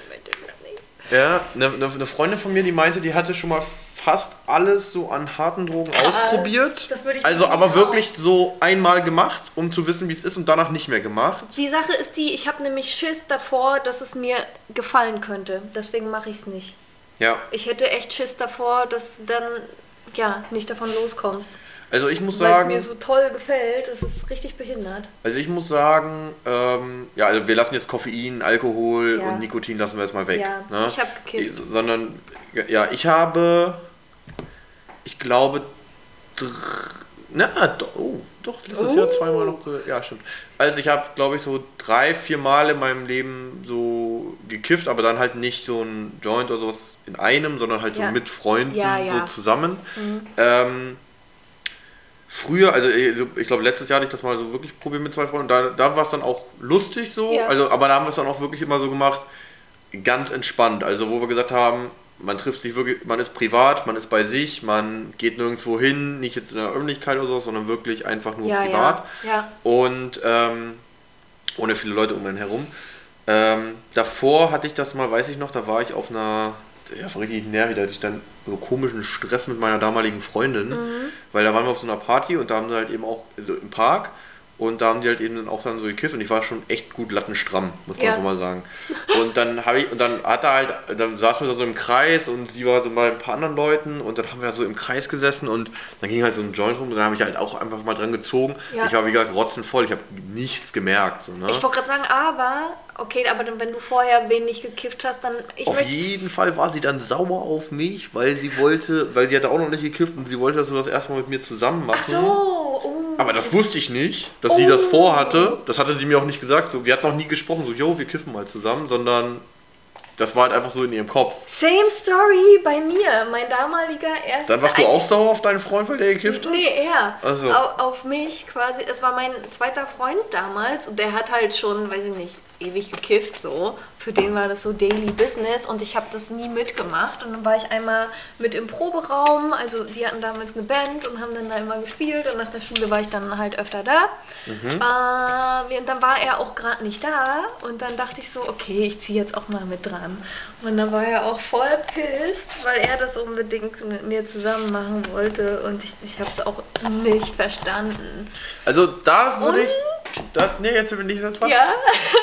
möchte 0.10 0.32
das 0.46 0.56
nicht. 0.70 0.82
Ja, 1.12 1.40
eine, 1.56 1.68
eine, 1.68 1.86
eine 1.94 2.06
Freundin 2.06 2.38
von 2.38 2.52
mir, 2.52 2.64
die 2.64 2.74
meinte, 2.74 3.00
die 3.00 3.14
hatte 3.14 3.34
schon 3.34 3.50
mal 3.50 3.62
fast 4.04 4.34
alles 4.48 4.92
so 4.92 5.10
an 5.10 5.38
harten 5.38 5.68
Drogen 5.68 5.92
Krass. 5.92 6.16
ausprobiert. 6.16 6.90
Das 6.90 7.04
würde 7.06 7.20
ich 7.20 7.26
also 7.26 7.48
aber 7.48 7.76
wirklich 7.76 8.14
so 8.18 8.56
einmal 8.60 9.04
gemacht, 9.04 9.42
um 9.56 9.72
zu 9.72 9.88
wissen, 9.88 10.08
wie 10.10 10.14
es 10.14 10.24
ist 10.24 10.38
und 10.38 10.48
danach 10.48 10.70
nicht 10.72 10.88
mehr 10.88 11.02
gemacht. 11.02 11.44
Die 11.58 11.70
Sache 11.70 11.94
ist 12.00 12.16
die, 12.18 12.34
ich 12.34 12.48
habe 12.48 12.64
nämlich 12.64 12.94
Schiss 12.94 13.26
davor, 13.28 13.80
dass 13.80 14.02
es 14.02 14.16
mir 14.16 14.38
gefallen 14.74 15.22
könnte. 15.22 15.62
Deswegen 15.76 16.10
mache 16.10 16.30
ich 16.30 16.38
es 16.38 16.48
nicht. 16.48 16.76
Ja, 17.20 17.36
Ich 17.52 17.66
hätte 17.66 17.90
echt 17.92 18.14
Schiss 18.14 18.38
davor, 18.38 18.86
dass 18.86 19.18
du 19.18 19.24
dann 19.26 19.44
ja 20.16 20.44
nicht 20.52 20.70
davon 20.70 20.92
loskommst. 20.94 21.52
also 21.92 22.08
ich 22.08 22.22
muss 22.22 22.40
Weil 22.40 22.52
es 22.52 22.58
sagen, 22.58 22.68
mir 22.70 22.82
so 22.82 22.94
toll 22.96 23.30
gefällt. 23.34 23.90
Es 23.90 24.02
ist 24.02 24.30
richtig 24.30 24.56
behindert. 24.56 25.04
also 25.24 25.38
ich 25.38 25.50
muss 25.50 25.68
sagen, 25.68 26.34
ähm, 26.46 27.08
ja, 27.18 27.26
also 27.28 27.48
wir 27.50 27.56
lassen 27.56 27.74
jetzt 27.74 27.90
Koffein, 27.90 28.42
Alkohol 28.42 29.20
Ja. 29.22 29.28
und 29.30 29.40
Nikotin 29.40 29.78
lassen 29.78 29.98
wir 29.98 30.06
jetzt 30.06 30.14
mal 30.14 30.26
weg. 30.28 30.40
Ja, 30.42 30.64
ne? 30.70 30.88
ich 30.88 30.98
hab 31.00 31.26
gekifft. 31.26 31.62
Sondern, 31.72 32.18
ja, 32.70 32.90
ich 32.92 33.06
habe, 33.06 33.76
ich 35.04 35.18
glaube, 35.20 35.62
na, 37.32 37.68
do, 37.68 37.86
oh, 37.96 38.20
doch, 38.42 38.56
letztes 38.68 38.96
Jahr 38.96 39.08
Oh. 39.08 39.18
zweimal 39.18 39.46
noch, 39.46 39.60
ja, 39.88 40.02
stimmt. 40.02 40.22
Also 40.58 40.80
ich 40.80 40.88
habe, 40.88 41.04
glaube 41.16 41.36
ich, 41.36 41.42
so 41.42 41.64
drei, 41.78 42.16
vier 42.16 42.38
Mal 42.38 42.70
in 42.72 42.80
meinem 42.80 43.06
Leben 43.06 43.64
so 43.68 44.36
gekifft, 44.48 44.88
aber 44.88 45.04
dann 45.04 45.20
halt 45.20 45.36
nicht 45.36 45.66
so 45.66 45.84
ein 45.84 46.18
Joint 46.24 46.50
oder 46.50 46.60
sowas 46.60 46.94
in 47.06 47.16
einem, 47.18 47.60
sondern 47.60 47.82
halt 47.82 47.98
Ja. 47.98 48.08
so 48.08 48.12
mit 48.14 48.30
Freunden 48.30 48.76
Ja, 48.76 48.98
ja. 48.98 49.14
Mhm. 49.14 49.20
so 49.20 49.26
zusammen. 49.28 49.78
Ähm, 50.38 50.98
früher, 52.28 52.74
also 52.74 52.90
ich 52.90 53.48
glaube, 53.48 53.64
letztes 53.64 53.90
Jahr 53.90 53.98
hatte 53.98 54.06
ich 54.08 54.12
das 54.12 54.24
mal 54.24 54.38
so 54.38 54.52
wirklich 54.52 54.78
probiert 54.80 55.04
mit 55.04 55.14
zwei 55.14 55.28
Freunden. 55.28 55.48
Da, 55.48 55.70
da 55.70 55.96
war 55.96 56.04
es 56.04 56.10
dann 56.10 56.22
auch 56.22 56.44
lustig 56.60 57.14
so, 57.14 57.40
also, 57.42 57.70
aber 57.70 57.88
da 57.88 57.96
haben 57.96 58.06
wir 58.06 58.10
es 58.10 58.16
dann 58.16 58.28
auch 58.28 58.40
wirklich 58.42 58.62
immer 58.62 58.80
so 58.80 58.90
gemacht, 58.90 59.22
ganz 60.04 60.32
entspannt. 60.32 60.84
Also 60.84 61.10
wo 61.10 61.20
wir 61.20 61.28
gesagt 61.28 61.52
haben, 61.52 61.90
man 62.22 62.38
trifft 62.38 62.62
sich 62.62 62.76
wirklich, 62.76 63.06
man 63.06 63.20
ist 63.20 63.34
privat, 63.34 63.88
man 63.88 63.96
ist 63.96 64.08
bei 64.10 64.24
sich, 64.26 64.64
man 64.64 65.14
geht 65.18 65.38
nirgendwo 65.38 65.80
hin, 65.80 66.20
nicht 66.20 66.36
jetzt 66.36 66.52
in 66.52 66.58
der 66.58 66.70
Öffentlichkeit 66.70 67.18
oder 67.18 67.28
so, 67.28 67.40
sondern 67.40 67.68
wirklich 67.68 68.06
einfach 68.06 68.38
nur 68.38 68.48
Ja, 68.48 68.62
privat. 68.64 69.06
ja, 69.24 69.30
ja. 69.30 69.52
Und 69.64 70.20
ähm, 70.24 70.74
ohne 71.58 71.76
viele 71.76 71.94
Leute 71.94 72.16
um 72.16 72.26
einen 72.26 72.38
herum. 72.38 72.68
Ähm, 73.28 73.76
davor 73.94 74.52
hatte 74.52 74.68
ich 74.68 74.74
das 74.74 74.94
mal, 74.96 75.10
weiß 75.12 75.30
ich 75.30 75.38
noch, 75.38 75.52
da 75.52 75.68
war 75.68 75.82
ich 75.82 75.94
auf 75.94 76.10
einer, 76.10 76.54
ja, 77.00 77.14
war 77.14 77.22
richtig 77.22 77.46
nervig, 77.48 77.76
da 77.76 77.84
hatte 77.84 77.92
ich 77.92 78.00
dann 78.00 78.22
so 78.48 78.56
komischen 78.58 79.04
Stress 79.04 79.48
mit 79.48 79.60
meiner 79.60 79.78
damaligen 79.78 80.22
Freundin, 80.22 80.76
weil 81.32 81.44
da 81.44 81.54
waren 81.54 81.66
wir 81.66 81.70
auf 81.72 81.80
so 81.80 81.88
einer 81.88 81.98
Party 81.98 82.38
und 82.38 82.50
da 82.50 82.56
haben 82.56 82.70
sie 82.70 82.76
halt 82.76 82.90
eben 82.90 83.06
auch, 83.06 83.24
also 83.38 83.54
im 83.56 83.70
Park, 83.70 84.10
und 84.60 84.82
da 84.82 84.88
haben 84.88 85.02
die 85.02 85.08
halt 85.08 85.22
eben 85.22 85.38
dann 85.38 85.50
auch 85.50 85.64
dann 85.64 85.80
so 85.80 85.88
gekifft 85.88 86.14
und 86.14 86.22
ich 86.22 86.30
war 86.30 86.44
schon 86.44 86.62
echt 86.68 86.94
gut 86.94 87.12
lattenstramm, 87.12 87.72
muss 87.88 87.98
man 87.98 88.06
Ja. 88.06 88.16
so 88.16 88.22
mal 88.22 88.36
sagen. 88.36 88.62
Und 89.20 89.38
dann 89.38 89.66
habe 89.66 89.80
ich, 89.80 89.92
und 89.92 90.00
dann 90.00 90.22
hat 90.24 90.44
er 90.44 90.54
halt, 90.54 90.70
dann 90.98 91.18
saßen 91.18 91.48
wir 91.48 91.52
da 91.54 91.58
so 91.58 91.64
im 91.64 91.74
Kreis 91.76 92.28
und 92.28 92.52
sie 92.52 92.66
war 92.66 92.84
so 92.84 92.90
bei 92.90 93.08
ein 93.08 93.18
paar 93.18 93.36
anderen 93.36 93.56
Leuten 93.56 94.02
und 94.02 94.18
dann 94.18 94.30
haben 94.30 94.42
wir 94.42 94.50
da 94.50 94.56
so 94.56 94.66
im 94.66 94.76
Kreis 94.76 95.10
gesessen 95.10 95.48
und 95.48 95.72
dann 96.02 96.10
ging 96.10 96.24
halt 96.24 96.36
so 96.36 96.42
ein 96.42 96.54
Joint 96.54 96.78
rum 96.80 96.90
und 96.90 96.96
dann 96.96 97.06
habe 97.06 97.16
ich 97.16 97.22
halt 97.22 97.38
auch 97.38 97.60
einfach 97.60 97.84
mal 97.84 97.96
dran 97.96 98.12
gezogen. 98.12 98.56
Ja. 98.76 98.86
Ich 98.86 98.94
war 98.94 99.06
wie 99.06 99.12
gesagt 99.12 99.34
rotzenvoll, 99.34 99.86
ich 99.86 99.92
habe 99.92 100.02
nichts 100.34 100.74
gemerkt. 100.74 101.26
So, 101.26 101.32
ne? 101.32 101.48
Ich 101.50 101.64
wollte 101.64 101.78
gerade 101.78 101.88
sagen, 101.88 102.04
aber, 102.10 102.74
okay, 102.98 103.26
aber 103.30 103.46
dann, 103.46 103.60
wenn 103.60 103.72
du 103.72 103.80
vorher 103.80 104.30
wenig 104.30 104.62
gekifft 104.62 105.06
hast, 105.06 105.24
dann. 105.24 105.34
Auf 105.66 105.82
jeden 105.82 106.30
Fall 106.30 106.58
war 106.58 106.72
sie 106.74 106.82
dann 106.82 107.02
sauer 107.02 107.42
auf 107.44 107.72
mich, 107.72 108.14
weil 108.14 108.36
sie 108.36 108.58
wollte, 108.58 109.16
weil 109.16 109.30
sie 109.30 109.36
hatte 109.38 109.50
auch 109.50 109.58
noch 109.60 109.70
nicht 109.70 109.84
gekifft 109.84 110.18
und 110.18 110.28
sie 110.28 110.38
wollte 110.38 110.60
das 110.60 110.68
so 110.68 110.76
das 110.76 110.88
erste 110.88 111.14
Mal 111.14 111.20
mit 111.20 111.30
mir 111.30 111.42
zusammen 111.42 111.86
machen. 111.86 112.02
Ach 112.04 112.10
so. 112.10 112.59
Aber 113.20 113.34
das 113.34 113.52
wusste 113.52 113.78
ich 113.78 113.90
nicht, 113.90 114.32
dass 114.42 114.56
sie 114.56 114.66
das 114.66 114.86
vorhatte. 114.86 115.58
Das 115.66 115.78
hatte 115.78 115.94
sie 115.94 116.06
mir 116.06 116.18
auch 116.18 116.24
nicht 116.26 116.40
gesagt. 116.40 116.72
So, 116.72 116.86
wir 116.86 116.94
hatten 116.94 117.06
noch 117.08 117.16
nie 117.16 117.26
gesprochen, 117.28 117.66
so, 117.68 117.74
yo, 117.74 117.98
wir 118.00 118.06
kiffen 118.06 118.32
mal 118.32 118.46
zusammen, 118.48 118.88
sondern 118.88 119.42
das 120.16 120.36
war 120.36 120.44
halt 120.44 120.54
einfach 120.54 120.70
so 120.70 120.84
in 120.86 120.94
ihrem 120.94 121.08
Kopf. 121.08 121.36
Same 121.48 121.90
Story 121.90 122.60
bei 122.64 122.80
mir. 122.80 123.28
Mein 123.30 123.50
damaliger 123.50 124.08
erster. 124.26 124.54
Dann 124.54 124.62
warst 124.62 124.78
du 124.78 124.86
auch 124.86 125.02
sauer 125.02 125.32
auf 125.32 125.42
deinen 125.42 125.60
Freund, 125.60 125.90
weil 125.90 125.98
der 125.98 126.14
gekifft 126.14 126.46
hat? 126.46 126.52
Nee, 126.54 126.68
er. 126.86 127.20
Ach 127.22 127.36
so. 127.36 127.52
Au- 127.52 127.88
Auf 127.90 128.06
mich 128.06 128.46
quasi. 128.48 128.84
Es 128.90 129.02
war 129.02 129.14
mein 129.16 129.32
zweiter 129.52 129.86
Freund 129.86 130.20
damals 130.32 130.88
und 130.88 130.98
der 130.98 131.12
hat 131.14 131.30
halt 131.32 131.56
schon, 131.56 131.92
weiß 131.92 132.04
ich 132.06 132.16
nicht, 132.16 132.36
ewig 132.60 132.92
gekifft 132.92 133.40
so. 133.40 133.78
Für 133.98 134.14
den 134.14 134.34
war 134.34 134.48
das 134.48 134.64
so 134.64 134.72
Daily 134.72 135.12
Business 135.12 135.66
und 135.66 135.82
ich 135.82 135.98
habe 135.98 136.06
das 136.12 136.30
nie 136.30 136.48
mitgemacht. 136.48 137.24
Und 137.24 137.34
dann 137.34 137.44
war 137.44 137.58
ich 137.58 137.70
einmal 137.70 138.08
mit 138.38 138.56
im 138.56 138.68
Proberaum. 138.68 139.52
Also 139.52 139.84
die 139.84 140.08
hatten 140.08 140.22
damals 140.22 140.56
eine 140.56 140.64
Band 140.64 141.06
und 141.08 141.20
haben 141.20 141.34
dann 141.34 141.50
da 141.50 141.58
immer 141.58 141.80
gespielt 141.80 142.26
und 142.32 142.38
nach 142.38 142.50
der 142.50 142.62
Schule 142.62 142.90
war 142.90 143.02
ich 143.02 143.10
dann 143.10 143.38
halt 143.38 143.60
öfter 143.60 143.84
da. 143.84 144.06
Mhm. 144.46 144.80
Äh, 144.80 145.80
und 145.80 145.88
dann 145.88 146.02
war 146.02 146.20
er 146.20 146.40
auch 146.40 146.56
gerade 146.56 146.84
nicht 146.84 147.04
da 147.04 147.44
und 147.62 147.82
dann 147.82 147.98
dachte 147.98 148.22
ich 148.22 148.30
so, 148.32 148.48
okay, 148.48 148.86
ich 148.86 149.00
ziehe 149.00 149.22
jetzt 149.22 149.36
auch 149.36 149.48
mal 149.48 149.66
mit 149.66 149.86
dran. 149.86 150.22
Und 150.62 150.78
dann 150.78 150.92
war 150.92 151.06
er 151.06 151.26
auch 151.26 151.40
voll 151.40 151.70
pisst, 151.94 152.64
weil 152.64 152.80
er 152.82 152.98
das 152.98 153.18
unbedingt 153.18 153.86
mit 153.88 154.06
mir 154.06 154.26
zusammen 154.26 154.72
machen 154.72 155.04
wollte 155.12 155.62
und 155.64 155.84
ich, 155.84 155.94
ich 156.04 156.20
habe 156.20 156.30
es 156.30 156.46
auch 156.46 156.62
nicht 156.90 157.36
verstanden. 157.36 158.30
Also 158.66 158.88
da 158.88 159.42
würde 159.42 159.62
ich. 159.62 159.70
Das, 160.34 160.50
nee, 160.60 160.70
jetzt 160.72 160.96
bin 160.96 161.10
ich 161.10 161.22
jetzt. 161.22 161.42
Ja? 161.42 161.66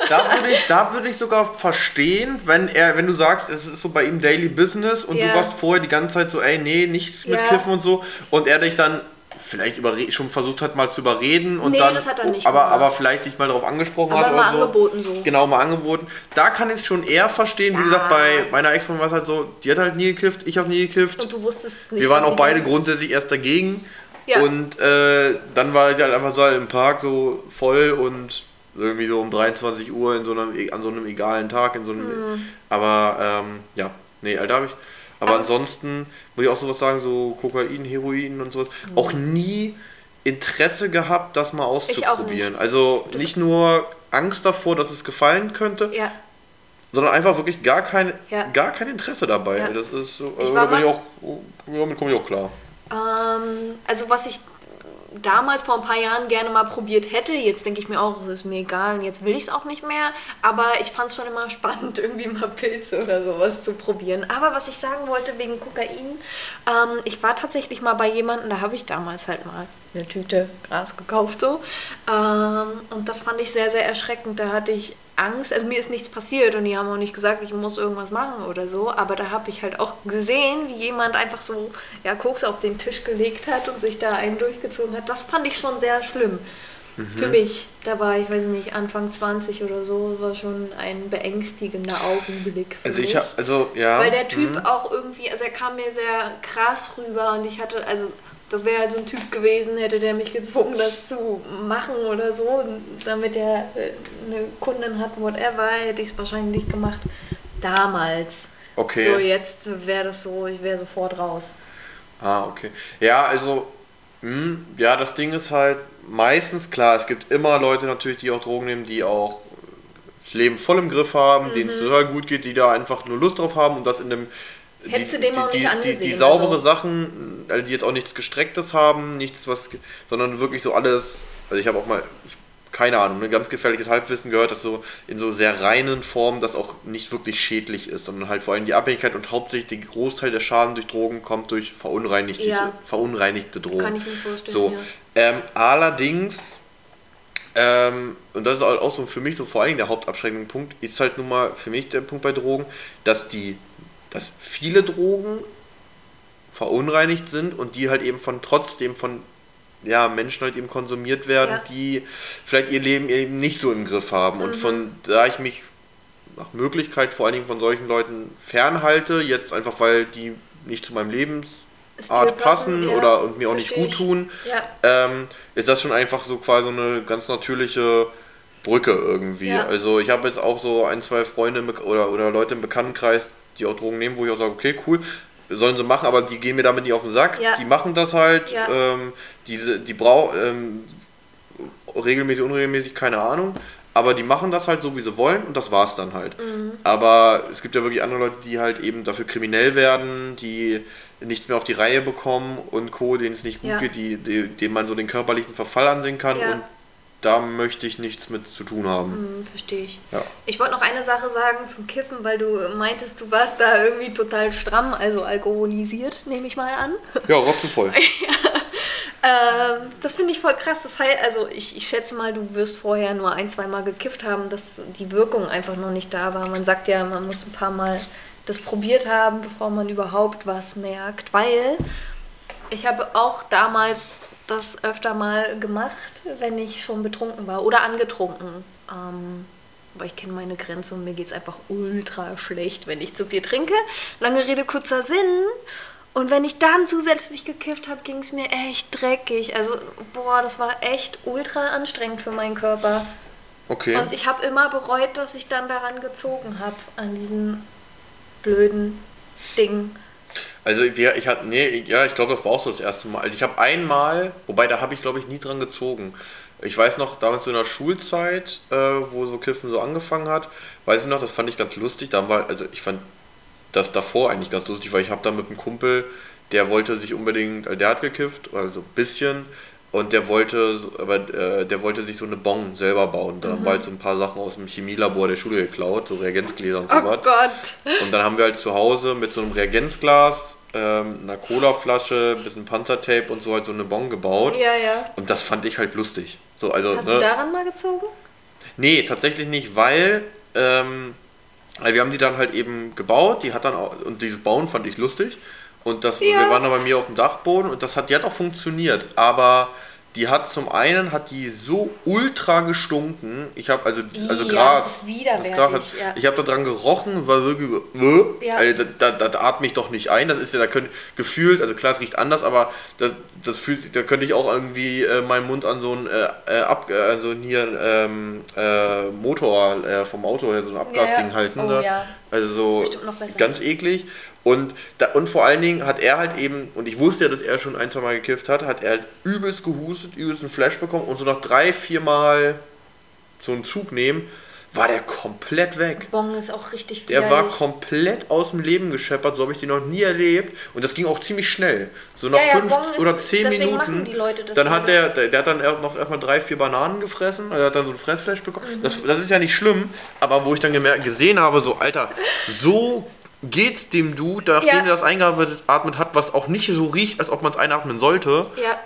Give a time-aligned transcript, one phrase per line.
[0.08, 3.80] Da würde ich, da würde ich sogar verstehen, wenn er, wenn du sagst, es ist
[3.80, 5.28] so bei ihm Daily Business und Ja.
[5.28, 7.46] du warst vorher die ganze Zeit so, ey, nee, nicht mit Ja.
[7.46, 9.00] Kiffen und so, und er dich dann
[9.38, 9.78] vielleicht
[10.14, 12.72] schon versucht hat, mal zu überreden und Nee, dann, das hat er nicht aber, gemacht.
[12.74, 14.62] aber vielleicht dich mal darauf angesprochen Aber hat mal oder so.
[14.64, 15.20] angeboten so.
[15.22, 16.06] Genau, mal angeboten.
[16.34, 17.74] Da kann ich es schon eher verstehen.
[17.74, 17.84] Wie Ja.
[17.84, 20.68] gesagt, bei meiner Ex-Freundin war es halt so, die hat halt nie gekifft, ich habe
[20.70, 21.20] nie gekifft.
[21.20, 22.00] Und du wusstest nicht.
[22.00, 23.84] Wir waren auch beide grundsätzlich erst dagegen.
[24.26, 24.40] Ja.
[24.40, 28.44] Und äh, dann war ich halt einfach so im Park so voll und
[28.76, 31.92] irgendwie so um 23 Uhr in so einem, an so einem egalen Tag, in so
[31.92, 32.32] einem.
[32.34, 32.42] Mhm.
[32.68, 33.16] Aber
[33.46, 33.90] ähm, ja,
[34.22, 34.72] nee, Alter habe ich.
[35.20, 38.68] Aber Aber- ansonsten muss ich auch sowas sagen, so Kokain, Heroin und sowas.
[38.90, 38.98] Mhm.
[38.98, 39.74] Auch nie
[40.24, 42.52] Interesse gehabt, das mal auch auszuprobieren.
[42.52, 42.60] nicht.
[42.60, 46.10] Also Das- nicht nur Angst davor, dass es gefallen könnte, Ja.
[46.92, 48.46] sondern einfach wirklich gar kein, Ja.
[48.52, 49.58] gar kein Interesse dabei.
[49.58, 49.68] Ja.
[49.68, 51.00] Das ist so, also, auch,
[51.66, 52.50] damit komme ich auch klar.
[52.90, 54.40] Ähm, also was ich
[55.22, 58.40] damals vor ein paar Jahren gerne mal probiert hätte, jetzt denke ich mir auch, das
[58.40, 60.10] ist mir egal und jetzt will ich es auch nicht mehr,
[60.42, 64.28] aber ich fand es schon immer spannend, irgendwie mal Pilze oder sowas zu probieren.
[64.30, 66.18] Aber was ich sagen wollte wegen Kokain,
[66.66, 70.50] ähm, ich war tatsächlich mal bei jemandem, da habe ich damals halt mal eine Tüte
[70.68, 71.60] Gras gekauft so
[72.10, 74.38] ähm, und das fand ich sehr, sehr erschreckend.
[74.38, 77.42] Da hatte ich Angst, also mir ist nichts passiert und die haben auch nicht gesagt,
[77.42, 81.16] ich muss irgendwas machen oder so, aber da habe ich halt auch gesehen, wie jemand
[81.16, 81.70] einfach so,
[82.04, 85.08] ja, Koks auf den Tisch gelegt hat und sich da einen durchgezogen hat.
[85.08, 86.38] Das fand ich schon sehr schlimm.
[87.14, 92.00] Für mich, da war ich, weiß nicht, Anfang 20 oder so, war schon ein beängstigender
[92.02, 93.10] Augenblick für Also mich.
[93.10, 93.98] ich habe, also ja.
[93.98, 94.64] Weil der Typ mhm.
[94.64, 98.10] auch irgendwie, also er kam mir sehr krass rüber und ich hatte, also
[98.48, 102.32] Das wäre halt so ein Typ gewesen, hätte der mich gezwungen, das zu machen oder
[102.32, 102.64] so,
[103.04, 103.90] damit er äh,
[104.26, 107.00] eine Kundin hat, whatever, hätte ich es wahrscheinlich nicht gemacht.
[107.60, 108.48] Damals.
[108.76, 109.12] Okay.
[109.12, 111.54] So, jetzt wäre das so, ich wäre sofort raus.
[112.20, 112.70] Ah, okay.
[113.00, 113.66] Ja, also,
[114.22, 118.40] mh, ja, das Ding ist halt meistens klar, es gibt immer Leute natürlich, die auch
[118.40, 119.40] Drogen nehmen, die auch
[120.24, 123.18] das Leben voll im Griff haben, denen es total gut geht, die da einfach nur
[123.18, 124.26] Lust drauf haben und das in einem
[124.90, 127.64] Hättest die, du dem auch die, nicht die, angesehen, die, die saubere also- Sachen, also
[127.64, 129.70] die jetzt auch nichts Gestrecktes haben, nichts was,
[130.10, 131.18] sondern wirklich so alles,
[131.50, 132.36] also ich habe auch mal, ich,
[132.72, 136.54] keine Ahnung, ein ganz gefährliches Halbwissen gehört, dass so in so sehr reinen Formen das
[136.54, 140.30] auch nicht wirklich schädlich ist, sondern halt vor allem die Abhängigkeit und hauptsächlich der Großteil
[140.30, 142.72] der Schaden durch Drogen kommt durch verunreinigte, Ja.
[142.84, 143.78] verunreinigte Drogen.
[143.78, 144.78] Kann ich mir vorstellen, So, ja.
[145.14, 146.58] ähm, allerdings,
[147.54, 151.00] ähm, und das ist auch so für mich so vor Dingen der hauptabschreckende Punkt, ist
[151.00, 152.66] halt nun mal für mich der Punkt bei Drogen,
[153.04, 153.56] dass die,
[154.16, 155.38] dass viele Drogen
[156.52, 159.20] verunreinigt sind und die halt eben von trotzdem von
[159.82, 161.64] ja, Menschen halt eben konsumiert werden, Ja.
[161.70, 162.02] die
[162.44, 164.40] vielleicht ihr Leben eben nicht so im Griff haben.
[164.40, 165.62] Und von da ich mich
[166.36, 170.32] nach Möglichkeit vor allen Dingen von solchen Leuten fernhalte, jetzt einfach weil die
[170.64, 173.96] nicht zu meinem Lebensart passen ja, oder und mir auch nicht versteh gut ich.
[173.96, 175.06] tun, Ja.
[175.06, 178.06] ähm, ist das schon einfach so quasi so eine ganz natürliche
[178.64, 179.52] Brücke irgendwie.
[179.52, 183.28] Also ich habe jetzt auch so ein, zwei Freunde oder, oder Leute im Bekanntenkreis,
[183.58, 185.00] die auch Drogen nehmen, wo ich auch sage, okay, cool,
[185.48, 187.40] sollen sie machen, aber die gehen mir damit nicht auf den Sack.
[187.40, 187.56] Ja.
[187.58, 188.68] Die machen das halt, Ja.
[188.68, 189.12] ähm,
[189.46, 190.84] diese, die brauchen ähm,
[191.94, 193.54] regelmäßig, unregelmäßig, keine Ahnung.
[193.94, 196.38] Aber die machen das halt so, wie sie wollen und das war's dann halt.
[196.38, 196.72] Mhm.
[196.84, 200.80] Aber es gibt ja wirklich andere Leute, die halt eben dafür kriminell werden, die
[201.20, 203.78] nichts mehr auf die Reihe bekommen und Co., denen es nicht gut Ja.
[203.78, 206.60] geht, die, die, denen man so den körperlichen Verfall ansehen kann und
[207.20, 209.12] da möchte ich nichts mit zu tun haben.
[209.12, 209.98] Hm, verstehe ich.
[210.12, 210.22] Ja.
[210.44, 214.12] Ich wollte noch eine Sache sagen zum Kiffen, weil du meintest, du warst da irgendwie
[214.12, 216.92] total stramm, also alkoholisiert, nehme ich mal an.
[217.28, 217.92] Ja, rotzenvoll.
[219.26, 220.78] Ähm, das finde ich voll krass.
[220.84, 224.22] Das heißt, also ich, ich schätze mal, du wirst vorher nur ein, zwei Mal gekifft
[224.22, 226.48] haben, dass die Wirkung einfach noch nicht da war.
[226.48, 228.00] Man sagt ja, man muss ein paar Mal
[228.44, 231.76] das probiert haben, bevor man überhaupt was merkt, weil
[232.70, 238.64] ich habe auch damals das öfter mal gemacht, wenn ich schon betrunken war oder angetrunken.
[238.90, 239.44] Ähm,
[239.94, 243.26] aber ich kenne meine Grenze und mir geht es einfach ultra schlecht, wenn ich zu
[243.26, 243.74] viel trinke.
[244.20, 245.44] Lange Rede, kurzer Sinn.
[246.12, 249.56] Und wenn ich dann zusätzlich gekifft habe, ging es mir echt dreckig.
[249.56, 249.76] Also,
[250.12, 253.06] boah, das war echt ultra anstrengend für meinen Körper.
[253.68, 253.96] Okay.
[253.96, 257.66] Und ich habe immer bereut, dass ich dann daran gezogen habe, an diesen
[258.42, 259.02] blöden
[259.56, 259.94] Ding.
[260.66, 263.20] Also wir, ich hatte, nee, ja, ich glaube, das war auch so das erste Mal.
[263.20, 266.12] Also ich habe einmal, wobei da habe ich glaube ich nie dran gezogen.
[266.60, 270.48] Ich weiß noch, damals so in der Schulzeit, äh, wo so Kiffen so angefangen hat,
[270.84, 272.10] weiß ich noch, das fand ich ganz lustig.
[272.10, 273.00] Da war, also ich fand
[273.70, 276.04] das davor eigentlich ganz lustig, weil ich habe da mit einem Kumpel,
[276.50, 279.44] der wollte sich unbedingt, also der hat gekifft, also ein bisschen,
[279.92, 283.40] und der wollte, aber äh, der wollte sich so eine Bon selber bauen.
[283.40, 286.16] Da haben wir halt so ein paar Sachen aus dem Chemielabor der Schule geklaut, so
[286.16, 287.22] Reagenzgläser und so Oh was.
[287.22, 287.74] Gott.
[288.02, 292.44] Und dann haben wir halt zu Hause mit so einem Reagenzglas, ähm, einer Colaflasche, ein
[292.44, 294.54] bisschen Panzertape und so halt so eine Bon gebaut.
[294.56, 295.04] Ja, ja.
[295.16, 296.38] Und das fand ich halt lustig.
[296.56, 298.06] So, also, Hast ne, du daran mal gezogen?
[298.76, 300.22] Nee, tatsächlich nicht, weil,
[300.54, 301.14] ähm,
[301.82, 304.86] wir haben die dann halt eben gebaut, die hat dann auch, und dieses Bauen fand
[304.86, 305.38] ich lustig.
[305.84, 306.40] Und das, Ja.
[306.40, 309.04] wir waren dann bei mir auf dem Dachboden und das hat, die hat auch funktioniert,
[309.14, 309.68] aber
[310.16, 313.48] die hat zum einen hat die so ultra gestunken.
[313.54, 315.00] Ich habe also also Ja, Gras.
[315.04, 316.14] das Gras hat, ja.
[316.16, 318.56] Ich habe da dran gerochen, war wirklich äh, Ja.
[318.56, 320.28] also, da, da, da atme ich doch nicht ein.
[320.28, 323.12] Das ist ja da könnt, gefühlt, also klar, es riecht anders, aber das,
[323.44, 326.60] das fühlt, da könnte ich auch irgendwie äh, meinen Mund an so ein äh, äh,
[326.62, 330.80] ab, äh, an so ein hier ähm, äh, Motor äh, vom Auto her so ein
[330.80, 331.60] Abgasding halten.
[331.60, 331.82] Oh.
[332.30, 332.84] Also so
[333.36, 334.06] ganz eklig.
[334.46, 337.42] Und, da, und vor allen Dingen hat er halt eben, und ich wusste ja, dass
[337.42, 340.78] er schon ein, zwei Mal gekifft hat, hat er halt übelst gehustet, übelst einen Flash
[340.78, 342.54] bekommen und so nach drei, vier Mal
[343.40, 344.30] so einen Zug nehmen,
[344.72, 346.12] war der komplett weg.
[346.12, 349.70] Bong ist auch richtig Der war komplett aus dem Leben gescheppert, so habe ich den
[349.70, 350.56] noch nie erlebt.
[350.74, 351.90] Und das ging auch ziemlich schnell.
[352.14, 354.08] So nach Ja, ja, fünf Bong ist- oder zehn deswegen Minuten.
[354.54, 357.50] dann hat der, der, der hat dann noch erstmal drei, vier Bananen gefressen.
[357.50, 358.66] Er hat dann so ein Fressfleisch bekommen.
[358.76, 358.82] Mhm.
[358.82, 359.90] Das, das ist ja nicht schlimm,
[360.20, 362.10] aber wo ich dann gemerkt, gesehen habe, so, Alter,
[362.46, 363.08] so
[363.42, 364.78] geht's dem Dude, nachdem Ja.
[364.78, 368.46] er das eingeatmet hat, was auch nicht so riecht, als ob man es einatmen sollte.
[368.56, 368.78] Ja,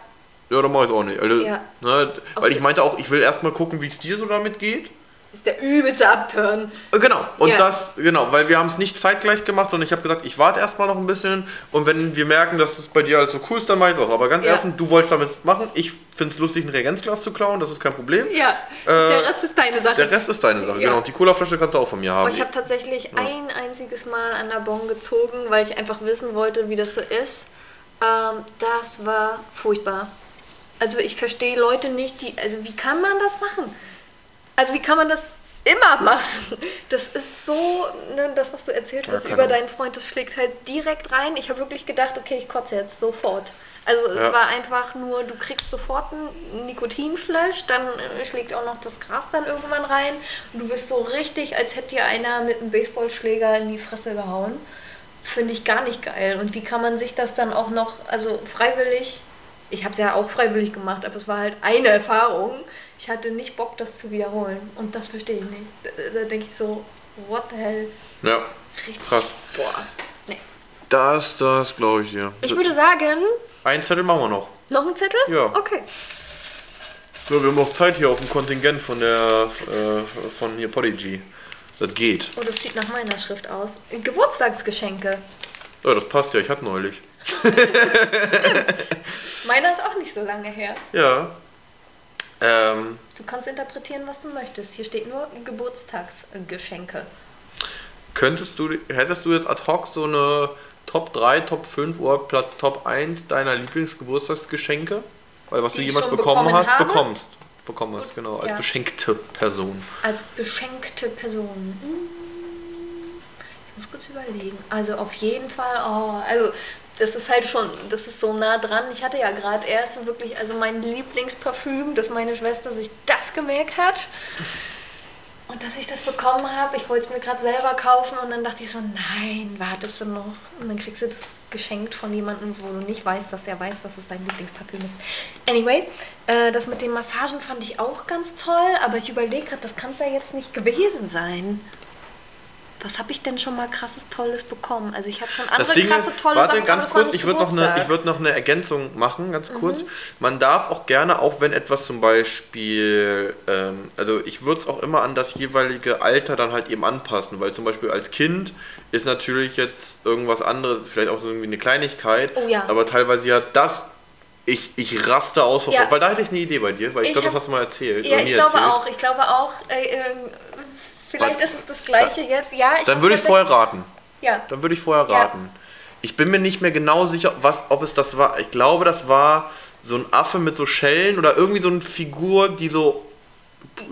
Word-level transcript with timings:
Ja, 0.50 0.60
dann 0.62 0.72
mach 0.72 0.80
ich 0.82 0.86
es 0.90 0.92
auch 0.92 1.04
nicht. 1.04 1.20
Also, 1.20 1.36
Ja. 1.44 1.60
ne, 1.80 2.12
weil 2.34 2.50
ich 2.50 2.60
meinte 2.60 2.82
auch, 2.82 2.98
ich 2.98 3.08
will 3.10 3.20
erstmal 3.22 3.52
gucken, 3.52 3.80
wie 3.80 3.86
es 3.86 4.00
dir 4.00 4.16
so 4.16 4.26
damit 4.26 4.58
geht. 4.58 4.90
Ist 5.32 5.46
der 5.46 5.62
übelste 5.62 6.08
Abturn. 6.08 6.72
Äh, 6.92 6.98
Genau, 6.98 7.24
und 7.38 7.48
Ja. 7.50 7.56
das, 7.58 7.92
genau, 7.96 8.32
weil 8.32 8.48
wir 8.48 8.58
haben 8.58 8.66
es 8.68 8.78
nicht 8.78 8.98
zeitgleich 8.98 9.44
gemacht, 9.44 9.70
sondern 9.70 9.86
ich 9.86 9.92
habe 9.92 10.02
gesagt, 10.02 10.24
ich 10.24 10.38
warte 10.38 10.58
erstmal 10.60 10.88
noch 10.88 10.96
ein 10.96 11.06
bisschen 11.06 11.46
und 11.70 11.86
wenn 11.86 12.16
wir 12.16 12.26
merken, 12.26 12.58
dass 12.58 12.78
es 12.78 12.88
bei 12.88 13.02
dir 13.02 13.18
alles 13.18 13.32
so 13.32 13.40
cool 13.48 13.58
ist, 13.58 13.68
dann 13.70 13.78
mach 13.78 13.90
ich 13.90 13.96
was. 13.96 14.10
Aber 14.10 14.28
ganz 14.28 14.44
Ja. 14.44 14.52
erstens, 14.52 14.74
du 14.76 14.90
wolltest 14.90 15.12
damit 15.12 15.44
machen, 15.44 15.68
ich 15.74 15.92
finde 16.16 16.34
es 16.34 16.40
lustig, 16.40 16.64
ein 16.64 16.68
Reagenzglas 16.70 17.22
zu 17.22 17.32
klauen, 17.32 17.60
das 17.60 17.70
ist 17.70 17.80
kein 17.80 17.94
Problem. 17.94 18.26
Ja, 18.32 18.56
der 18.86 19.24
Rest 19.28 19.44
ist 19.44 19.56
deine 19.56 19.80
Sache. 19.80 19.94
Äh, 20.02 20.06
Der 20.06 20.10
Rest 20.10 20.28
ist 20.28 20.42
deine 20.42 20.64
Sache, 20.64 20.78
Ja. 20.80 20.84
genau. 20.88 20.98
Und 20.98 21.06
die 21.06 21.12
Colaflasche 21.12 21.56
kannst 21.58 21.74
du 21.74 21.78
auch 21.78 21.88
von 21.88 22.00
mir 22.00 22.12
haben. 22.12 22.26
Aber 22.26 22.34
ich 22.34 22.40
habe 22.40 22.50
tatsächlich 22.52 23.16
ein 23.16 23.50
einziges 23.50 24.06
Mal 24.06 24.32
an 24.32 24.48
der 24.50 24.60
Bon 24.60 24.86
gezogen, 24.88 25.38
weil 25.48 25.64
ich 25.64 25.78
einfach 25.78 26.00
wissen 26.02 26.34
wollte, 26.34 26.68
wie 26.68 26.76
das 26.76 26.94
so 26.96 27.00
ist. 27.22 27.46
Ähm, 28.02 28.44
das 28.58 29.04
war 29.06 29.38
furchtbar. 29.54 30.08
Also 30.80 30.98
ich 30.98 31.16
verstehe 31.16 31.58
Leute 31.58 31.88
nicht, 31.88 32.20
die. 32.22 32.34
Also 32.42 32.64
wie 32.64 32.74
kann 32.74 33.00
man 33.02 33.12
das 33.22 33.40
machen? 33.40 33.74
Also 34.60 34.74
wie 34.74 34.78
kann 34.78 34.98
man 34.98 35.08
das 35.08 35.32
immer 35.64 36.02
machen? 36.02 36.58
Das 36.90 37.08
ist 37.08 37.46
so, 37.46 37.86
ne, 38.14 38.30
das, 38.34 38.52
was 38.52 38.66
du 38.66 38.72
erzählt 38.74 39.06
Ja, 39.06 39.14
hast 39.14 39.22
keine 39.22 39.34
über 39.36 39.46
deinen 39.46 39.68
Freund, 39.68 39.96
das 39.96 40.06
schlägt 40.06 40.36
halt 40.36 40.50
direkt 40.68 41.10
rein. 41.12 41.34
Ich 41.38 41.48
habe 41.48 41.60
wirklich 41.60 41.86
gedacht, 41.86 42.18
okay, 42.18 42.36
ich 42.36 42.46
kotze 42.46 42.76
jetzt 42.76 43.00
sofort. 43.00 43.52
Also 43.86 44.06
es 44.10 44.24
Ja. 44.24 44.32
war 44.34 44.48
einfach 44.48 44.94
nur, 44.94 45.24
du 45.24 45.34
kriegst 45.34 45.70
sofort 45.70 46.12
einen 46.12 46.66
Nikotinflash, 46.66 47.64
dann 47.68 47.86
äh, 48.20 48.26
schlägt 48.26 48.52
auch 48.52 48.66
noch 48.66 48.78
das 48.82 49.00
Gras 49.00 49.30
dann 49.32 49.46
irgendwann 49.46 49.86
rein 49.86 50.12
und 50.52 50.60
du 50.60 50.68
bist 50.68 50.88
so 50.88 50.96
richtig, 50.96 51.56
als 51.56 51.74
hätte 51.74 51.94
dir 51.96 52.04
einer 52.04 52.42
mit 52.42 52.60
einem 52.60 52.70
Baseballschläger 52.70 53.56
in 53.56 53.72
die 53.72 53.78
Fresse 53.78 54.12
gehauen. 54.12 54.60
Finde 55.24 55.54
ich 55.54 55.64
gar 55.64 55.84
nicht 55.84 56.02
geil. 56.02 56.38
Und 56.38 56.52
wie 56.52 56.62
kann 56.62 56.82
man 56.82 56.98
sich 56.98 57.14
das 57.14 57.32
dann 57.32 57.54
auch 57.54 57.70
noch, 57.70 57.94
also 58.08 58.38
freiwillig, 58.44 59.20
ich 59.70 59.84
habe 59.84 59.92
es 59.92 59.98
ja 59.98 60.14
auch 60.14 60.28
freiwillig 60.28 60.74
gemacht, 60.74 61.06
aber 61.06 61.16
es 61.16 61.26
war 61.26 61.38
halt 61.38 61.56
eine 61.62 61.88
Erfahrung. 61.88 62.60
Ich 63.00 63.08
hatte 63.08 63.30
nicht 63.30 63.56
Bock, 63.56 63.78
das 63.78 63.96
zu 63.96 64.10
wiederholen. 64.10 64.70
Und 64.76 64.94
das 64.94 65.08
verstehe 65.08 65.36
ich 65.38 65.44
nicht. 65.44 65.64
Da, 65.82 65.88
da 66.12 66.24
denke 66.26 66.44
ich 66.50 66.54
so, 66.54 66.84
what 67.28 67.44
the 67.50 67.56
hell? 67.56 67.88
Ja. 68.22 68.40
Richtig. 68.86 69.00
Krass. 69.08 69.24
Boah. 69.56 69.86
Nee. 70.26 70.36
Das, 70.90 71.38
das 71.38 71.74
glaube 71.74 72.02
ich 72.02 72.10
dir. 72.10 72.30
Ich 72.42 72.54
würde 72.54 72.74
sagen, 72.74 73.16
Einen 73.64 73.82
Zettel 73.82 74.04
machen 74.04 74.20
wir 74.20 74.28
noch. 74.28 74.48
noch 74.68 74.86
ein 74.86 74.94
Zettel? 74.94 75.18
Ja. 75.28 75.46
Okay. 75.46 75.82
So, 77.26 77.42
wir 77.42 77.48
haben 77.50 77.58
auch 77.58 77.72
Zeit 77.72 77.96
hier 77.96 78.10
auf 78.10 78.18
dem 78.20 78.28
Kontingent 78.28 78.82
von 78.82 79.00
der 79.00 79.48
äh, 79.66 80.02
von 80.30 80.58
hier 80.58 80.70
Podigy. 80.70 81.22
Das 81.78 81.94
geht. 81.94 82.28
Oh, 82.36 82.42
das 82.44 82.56
sieht 82.56 82.76
nach 82.76 82.88
meiner 82.88 83.18
Schrift 83.18 83.48
aus. 83.48 83.76
Geburtstagsgeschenke. 83.90 85.16
Ja, 85.84 85.94
das 85.94 86.06
passt 86.06 86.34
ja, 86.34 86.40
ich 86.40 86.50
hatte 86.50 86.64
neulich. 86.64 87.00
Meiner 89.46 89.72
ist 89.72 89.82
auch 89.82 89.96
nicht 89.96 90.12
so 90.12 90.22
lange 90.22 90.50
her. 90.50 90.74
Ja. 90.92 91.30
Ähm, 92.40 92.98
Du 93.16 93.24
kannst 93.24 93.48
interpretieren, 93.48 94.02
was 94.06 94.22
du 94.22 94.28
möchtest. 94.28 94.72
Hier 94.74 94.84
steht 94.84 95.08
nur 95.08 95.28
Geburtstagsgeschenke. 95.44 97.04
könntest 98.14 98.58
du, 98.58 98.70
hättest 98.88 99.24
du 99.26 99.32
jetzt 99.32 99.46
ad 99.46 99.62
hoc 99.66 99.88
so 99.92 100.04
eine 100.04 100.50
Top 100.86 101.12
3, 101.12 101.40
Top 101.40 101.66
5 101.66 102.00
oder 102.00 102.18
Platz 102.18 102.48
Top 102.58 102.86
1 102.86 103.26
deiner 103.28 103.54
Lieblingsgeburtstagsgeschenke? 103.56 105.02
Weil 105.50 105.62
was 105.62 105.72
Die 105.72 105.78
du 105.78 105.84
jemals 105.84 106.06
bekommen, 106.08 106.44
bekommen 106.46 106.52
hast, 106.54 106.68
habe? 106.70 106.84
bekommst. 106.84 107.28
Bekommen 107.66 107.96
hast, 108.00 108.14
genau, 108.14 108.38
als 108.38 108.50
Ja. 108.50 108.56
beschenkte 108.56 109.14
Person. 109.14 109.82
Als 110.02 110.22
beschenkte 110.22 111.08
Person. 111.10 111.78
Hm. 111.82 112.08
Ich 113.70 113.76
muss 113.76 113.90
kurz 113.90 114.08
überlegen. 114.08 114.58
Also 114.70 114.94
auf 114.96 115.12
jeden 115.14 115.48
Fall, 115.50 115.76
oh, 115.86 116.20
also 116.28 116.52
das 117.00 117.16
ist 117.16 117.30
halt 117.30 117.46
schon, 117.46 117.68
das 117.88 118.06
ist 118.06 118.20
so 118.20 118.34
nah 118.34 118.58
dran. 118.58 118.84
Ich 118.92 119.02
hatte 119.02 119.18
ja 119.18 119.30
gerade 119.30 119.66
erst 119.66 120.04
wirklich, 120.06 120.38
also 120.38 120.54
mein 120.54 120.82
Lieblingsparfüm, 120.82 121.94
dass 121.94 122.10
meine 122.10 122.36
Schwester 122.36 122.72
sich 122.74 122.90
das 123.06 123.32
gemerkt 123.32 123.78
hat. 123.78 124.06
Und 125.48 125.62
dass 125.64 125.76
ich 125.76 125.88
das 125.88 126.02
bekommen 126.02 126.48
habe, 126.56 126.76
ich 126.76 126.88
wollte 126.88 127.06
es 127.06 127.10
mir 127.10 127.18
gerade 127.18 127.40
selber 127.40 127.74
kaufen 127.74 128.16
und 128.18 128.30
dann 128.30 128.44
dachte 128.44 128.62
ich 128.62 128.70
so, 128.70 128.78
nein, 128.78 129.56
wartest 129.58 130.00
du 130.00 130.04
noch? 130.04 130.26
Und 130.60 130.68
dann 130.68 130.78
kriegst 130.78 131.02
du 131.02 131.08
das 131.08 131.16
geschenkt 131.50 131.94
von 131.94 132.14
jemandem, 132.14 132.54
wo 132.60 132.68
du 132.68 132.86
nicht 132.86 133.04
weißt, 133.04 133.32
dass 133.32 133.46
er 133.46 133.58
weiß, 133.58 133.74
dass 133.82 133.92
es 133.98 134.04
dein 134.08 134.24
Lieblingsparfüm 134.24 134.80
ist. 134.84 134.94
Anyway, 135.48 135.88
äh, 136.28 136.52
das 136.52 136.68
mit 136.68 136.82
den 136.82 136.92
Massagen 136.92 137.40
fand 137.40 137.64
ich 137.64 137.80
auch 137.80 138.06
ganz 138.06 138.36
toll, 138.36 138.76
aber 138.84 138.98
ich 138.98 139.08
überlege 139.08 139.46
gerade, 139.46 139.62
das 139.62 139.74
kann 139.74 139.90
es 139.92 139.98
ja 139.98 140.06
jetzt 140.06 140.34
nicht 140.34 140.54
gewesen 140.54 141.10
sein. 141.10 141.60
Was 142.82 142.98
habe 142.98 143.12
ich 143.12 143.20
denn 143.22 143.36
schon 143.38 143.56
mal 143.56 143.68
krasses 143.68 144.08
Tolles 144.08 144.42
bekommen? 144.42 144.94
Also 144.94 145.08
ich 145.10 145.20
habe 145.20 145.30
schon 145.30 145.48
andere 145.50 145.72
Ding 145.74 145.86
krasse 145.86 146.12
tolle 146.16 146.36
warte, 146.36 146.56
Sachen, 146.56 146.58
aber 146.62 146.66
ganz 146.80 146.90
kurz, 146.92 147.12
ich 147.12 147.24
würde 147.24 147.40
noch, 147.40 147.52
eine, 147.52 147.74
ich 147.82 147.88
würd 147.88 148.04
noch 148.06 148.18
eine 148.18 148.30
Ergänzung 148.30 148.98
machen, 148.98 149.32
ganz 149.32 149.52
kurz. 149.52 149.82
Mhm. 149.82 149.86
Man 150.18 150.38
darf 150.38 150.70
auch 150.70 150.86
gerne, 150.86 151.18
auch 151.20 151.40
wenn 151.40 151.52
etwas 151.52 151.86
zum 151.86 152.00
Beispiel, 152.00 153.34
ähm, 153.46 153.88
also 153.96 154.20
ich 154.24 154.42
würde 154.44 154.60
es 154.62 154.66
auch 154.66 154.82
immer 154.82 155.02
an 155.02 155.14
das 155.14 155.34
jeweilige 155.34 156.02
Alter 156.02 156.36
dann 156.36 156.52
halt 156.52 156.68
eben 156.68 156.84
anpassen, 156.84 157.38
weil 157.40 157.52
zum 157.52 157.64
Beispiel 157.64 157.90
als 157.90 158.10
Kind 158.10 158.52
ist 158.92 159.06
natürlich 159.06 159.56
jetzt 159.56 159.98
irgendwas 160.04 160.42
anderes, 160.42 160.80
vielleicht 160.88 161.10
auch 161.10 161.22
irgendwie 161.22 161.46
eine 161.46 161.58
Kleinigkeit, 161.58 162.32
Oh 162.34 162.48
ja. 162.48 162.64
aber 162.68 162.86
teilweise 162.86 163.28
ja 163.28 163.40
das, 163.40 163.82
ich, 164.46 164.70
ich 164.76 165.06
raste 165.08 165.44
aus, 165.44 165.66
Ja. 165.66 165.90
weil 165.90 166.00
da 166.00 166.10
hätte 166.10 166.22
ich 166.22 166.30
eine 166.30 166.38
Idee 166.38 166.58
bei 166.58 166.72
dir, 166.72 166.94
weil 166.94 167.02
ich, 167.04 167.08
Ich 167.10 167.12
glaube, 167.14 167.26
das 167.28 167.36
hast 167.36 167.46
du 167.46 167.50
mal 167.52 167.60
erzählt. 167.60 168.06
Ja, 168.06 168.18
ich 168.18 168.32
glaube 168.32 168.54
erzählt. 168.54 168.64
auch. 168.72 168.86
Ich 168.86 168.96
glaube 168.98 169.20
auch. 169.20 169.52
Äh, 169.68 169.84
ähm, 169.84 170.02
vielleicht 171.10 171.40
ist 171.40 171.54
es 171.54 171.66
das 171.66 171.84
Gleiche 171.84 172.22
jetzt. 172.22 172.52
Ja, 172.52 172.74
ich 172.80 172.86
Dann 172.86 173.02
würde 173.02 173.14
ich 173.16 173.20
vorher 173.20 173.48
raten. 173.48 173.84
Ja. 174.20 174.40
Dann 174.48 174.62
würde 174.62 174.74
ich 174.74 174.80
vorher 174.80 175.06
Ja. 175.08 175.16
raten. 175.22 175.50
Ich 176.02 176.16
bin 176.16 176.30
mir 176.30 176.38
nicht 176.38 176.60
mehr 176.62 176.70
genau 176.70 177.06
sicher, 177.06 177.34
was, 177.42 177.64
ob 177.68 177.82
es 177.82 177.92
das 177.94 178.16
war. 178.16 178.38
Ich 178.40 178.50
glaube, 178.50 178.84
das 178.84 179.06
war 179.08 179.50
so 179.82 179.96
ein 179.96 180.06
Affe 180.12 180.38
mit 180.38 180.56
so 180.56 180.64
Schellen 180.66 181.18
oder 181.18 181.36
irgendwie 181.36 181.60
so 181.60 181.68
eine 181.68 181.80
Figur, 181.82 182.48
die 182.50 182.68
so 182.68 183.04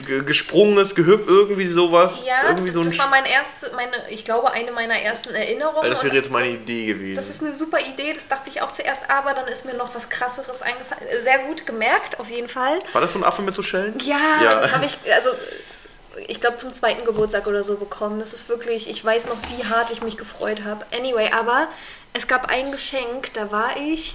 ge- 0.06 0.22
gesprungen 0.22 0.78
ist, 0.78 0.94
gehüpft, 0.96 1.28
irgendwie 1.28 1.66
sowas. 1.66 2.22
Ja, 2.26 2.48
irgendwie 2.48 2.72
so 2.72 2.82
das 2.84 2.98
war 2.98 3.08
mein 3.08 3.24
erste, 3.26 3.70
meine, 3.74 3.92
ich 4.10 4.24
glaube, 4.24 4.50
eine 4.52 4.70
meiner 4.72 4.98
ersten 4.98 5.34
Erinnerungen. 5.34 5.88
Das 5.90 6.02
wäre 6.02 6.14
jetzt 6.14 6.30
meine 6.30 6.48
Idee 6.48 6.86
gewesen. 6.86 7.16
Das 7.16 7.28
ist 7.28 7.42
eine 7.42 7.54
super 7.54 7.80
Idee, 7.80 8.12
das 8.14 8.26
dachte 8.28 8.50
ich 8.50 8.62
auch 8.62 8.72
zuerst, 8.72 9.02
aber 9.08 9.34
dann 9.34 9.46
ist 9.48 9.64
mir 9.66 9.74
noch 9.74 9.94
was 9.94 10.08
krasseres 10.08 10.62
eingefallen. 10.62 11.04
Sehr 11.22 11.38
gut 11.40 11.66
gemerkt, 11.66 12.18
auf 12.20 12.28
jeden 12.30 12.48
Fall. 12.48 12.78
war 12.92 13.00
das 13.02 13.12
so 13.12 13.18
ein 13.18 13.24
Affe 13.24 13.42
mit 13.42 13.54
so 13.54 13.62
Schellen? 13.62 13.98
Ja, 14.02 14.16
Ja. 14.42 14.60
das 14.60 14.72
habe 14.74 14.84
ich, 14.86 14.96
also 15.12 15.30
ich 16.28 16.40
glaube 16.40 16.58
zum 16.58 16.72
zweiten 16.72 17.04
Geburtstag 17.04 17.46
oder 17.46 17.64
so 17.64 17.76
bekommen. 17.76 18.20
Das 18.20 18.32
ist 18.32 18.48
wirklich, 18.48 18.88
ich 18.88 19.04
weiß 19.04 19.26
noch, 19.26 19.38
wie 19.50 19.64
hart 19.64 19.90
ich 19.90 20.02
mich 20.02 20.16
gefreut 20.16 20.62
habe. 20.64 20.84
Anyway, 20.96 21.30
aber 21.32 21.68
es 22.12 22.28
gab 22.28 22.48
ein 22.48 22.70
Geschenk, 22.70 23.32
da 23.32 23.50
war 23.50 23.76
ich, 23.78 24.14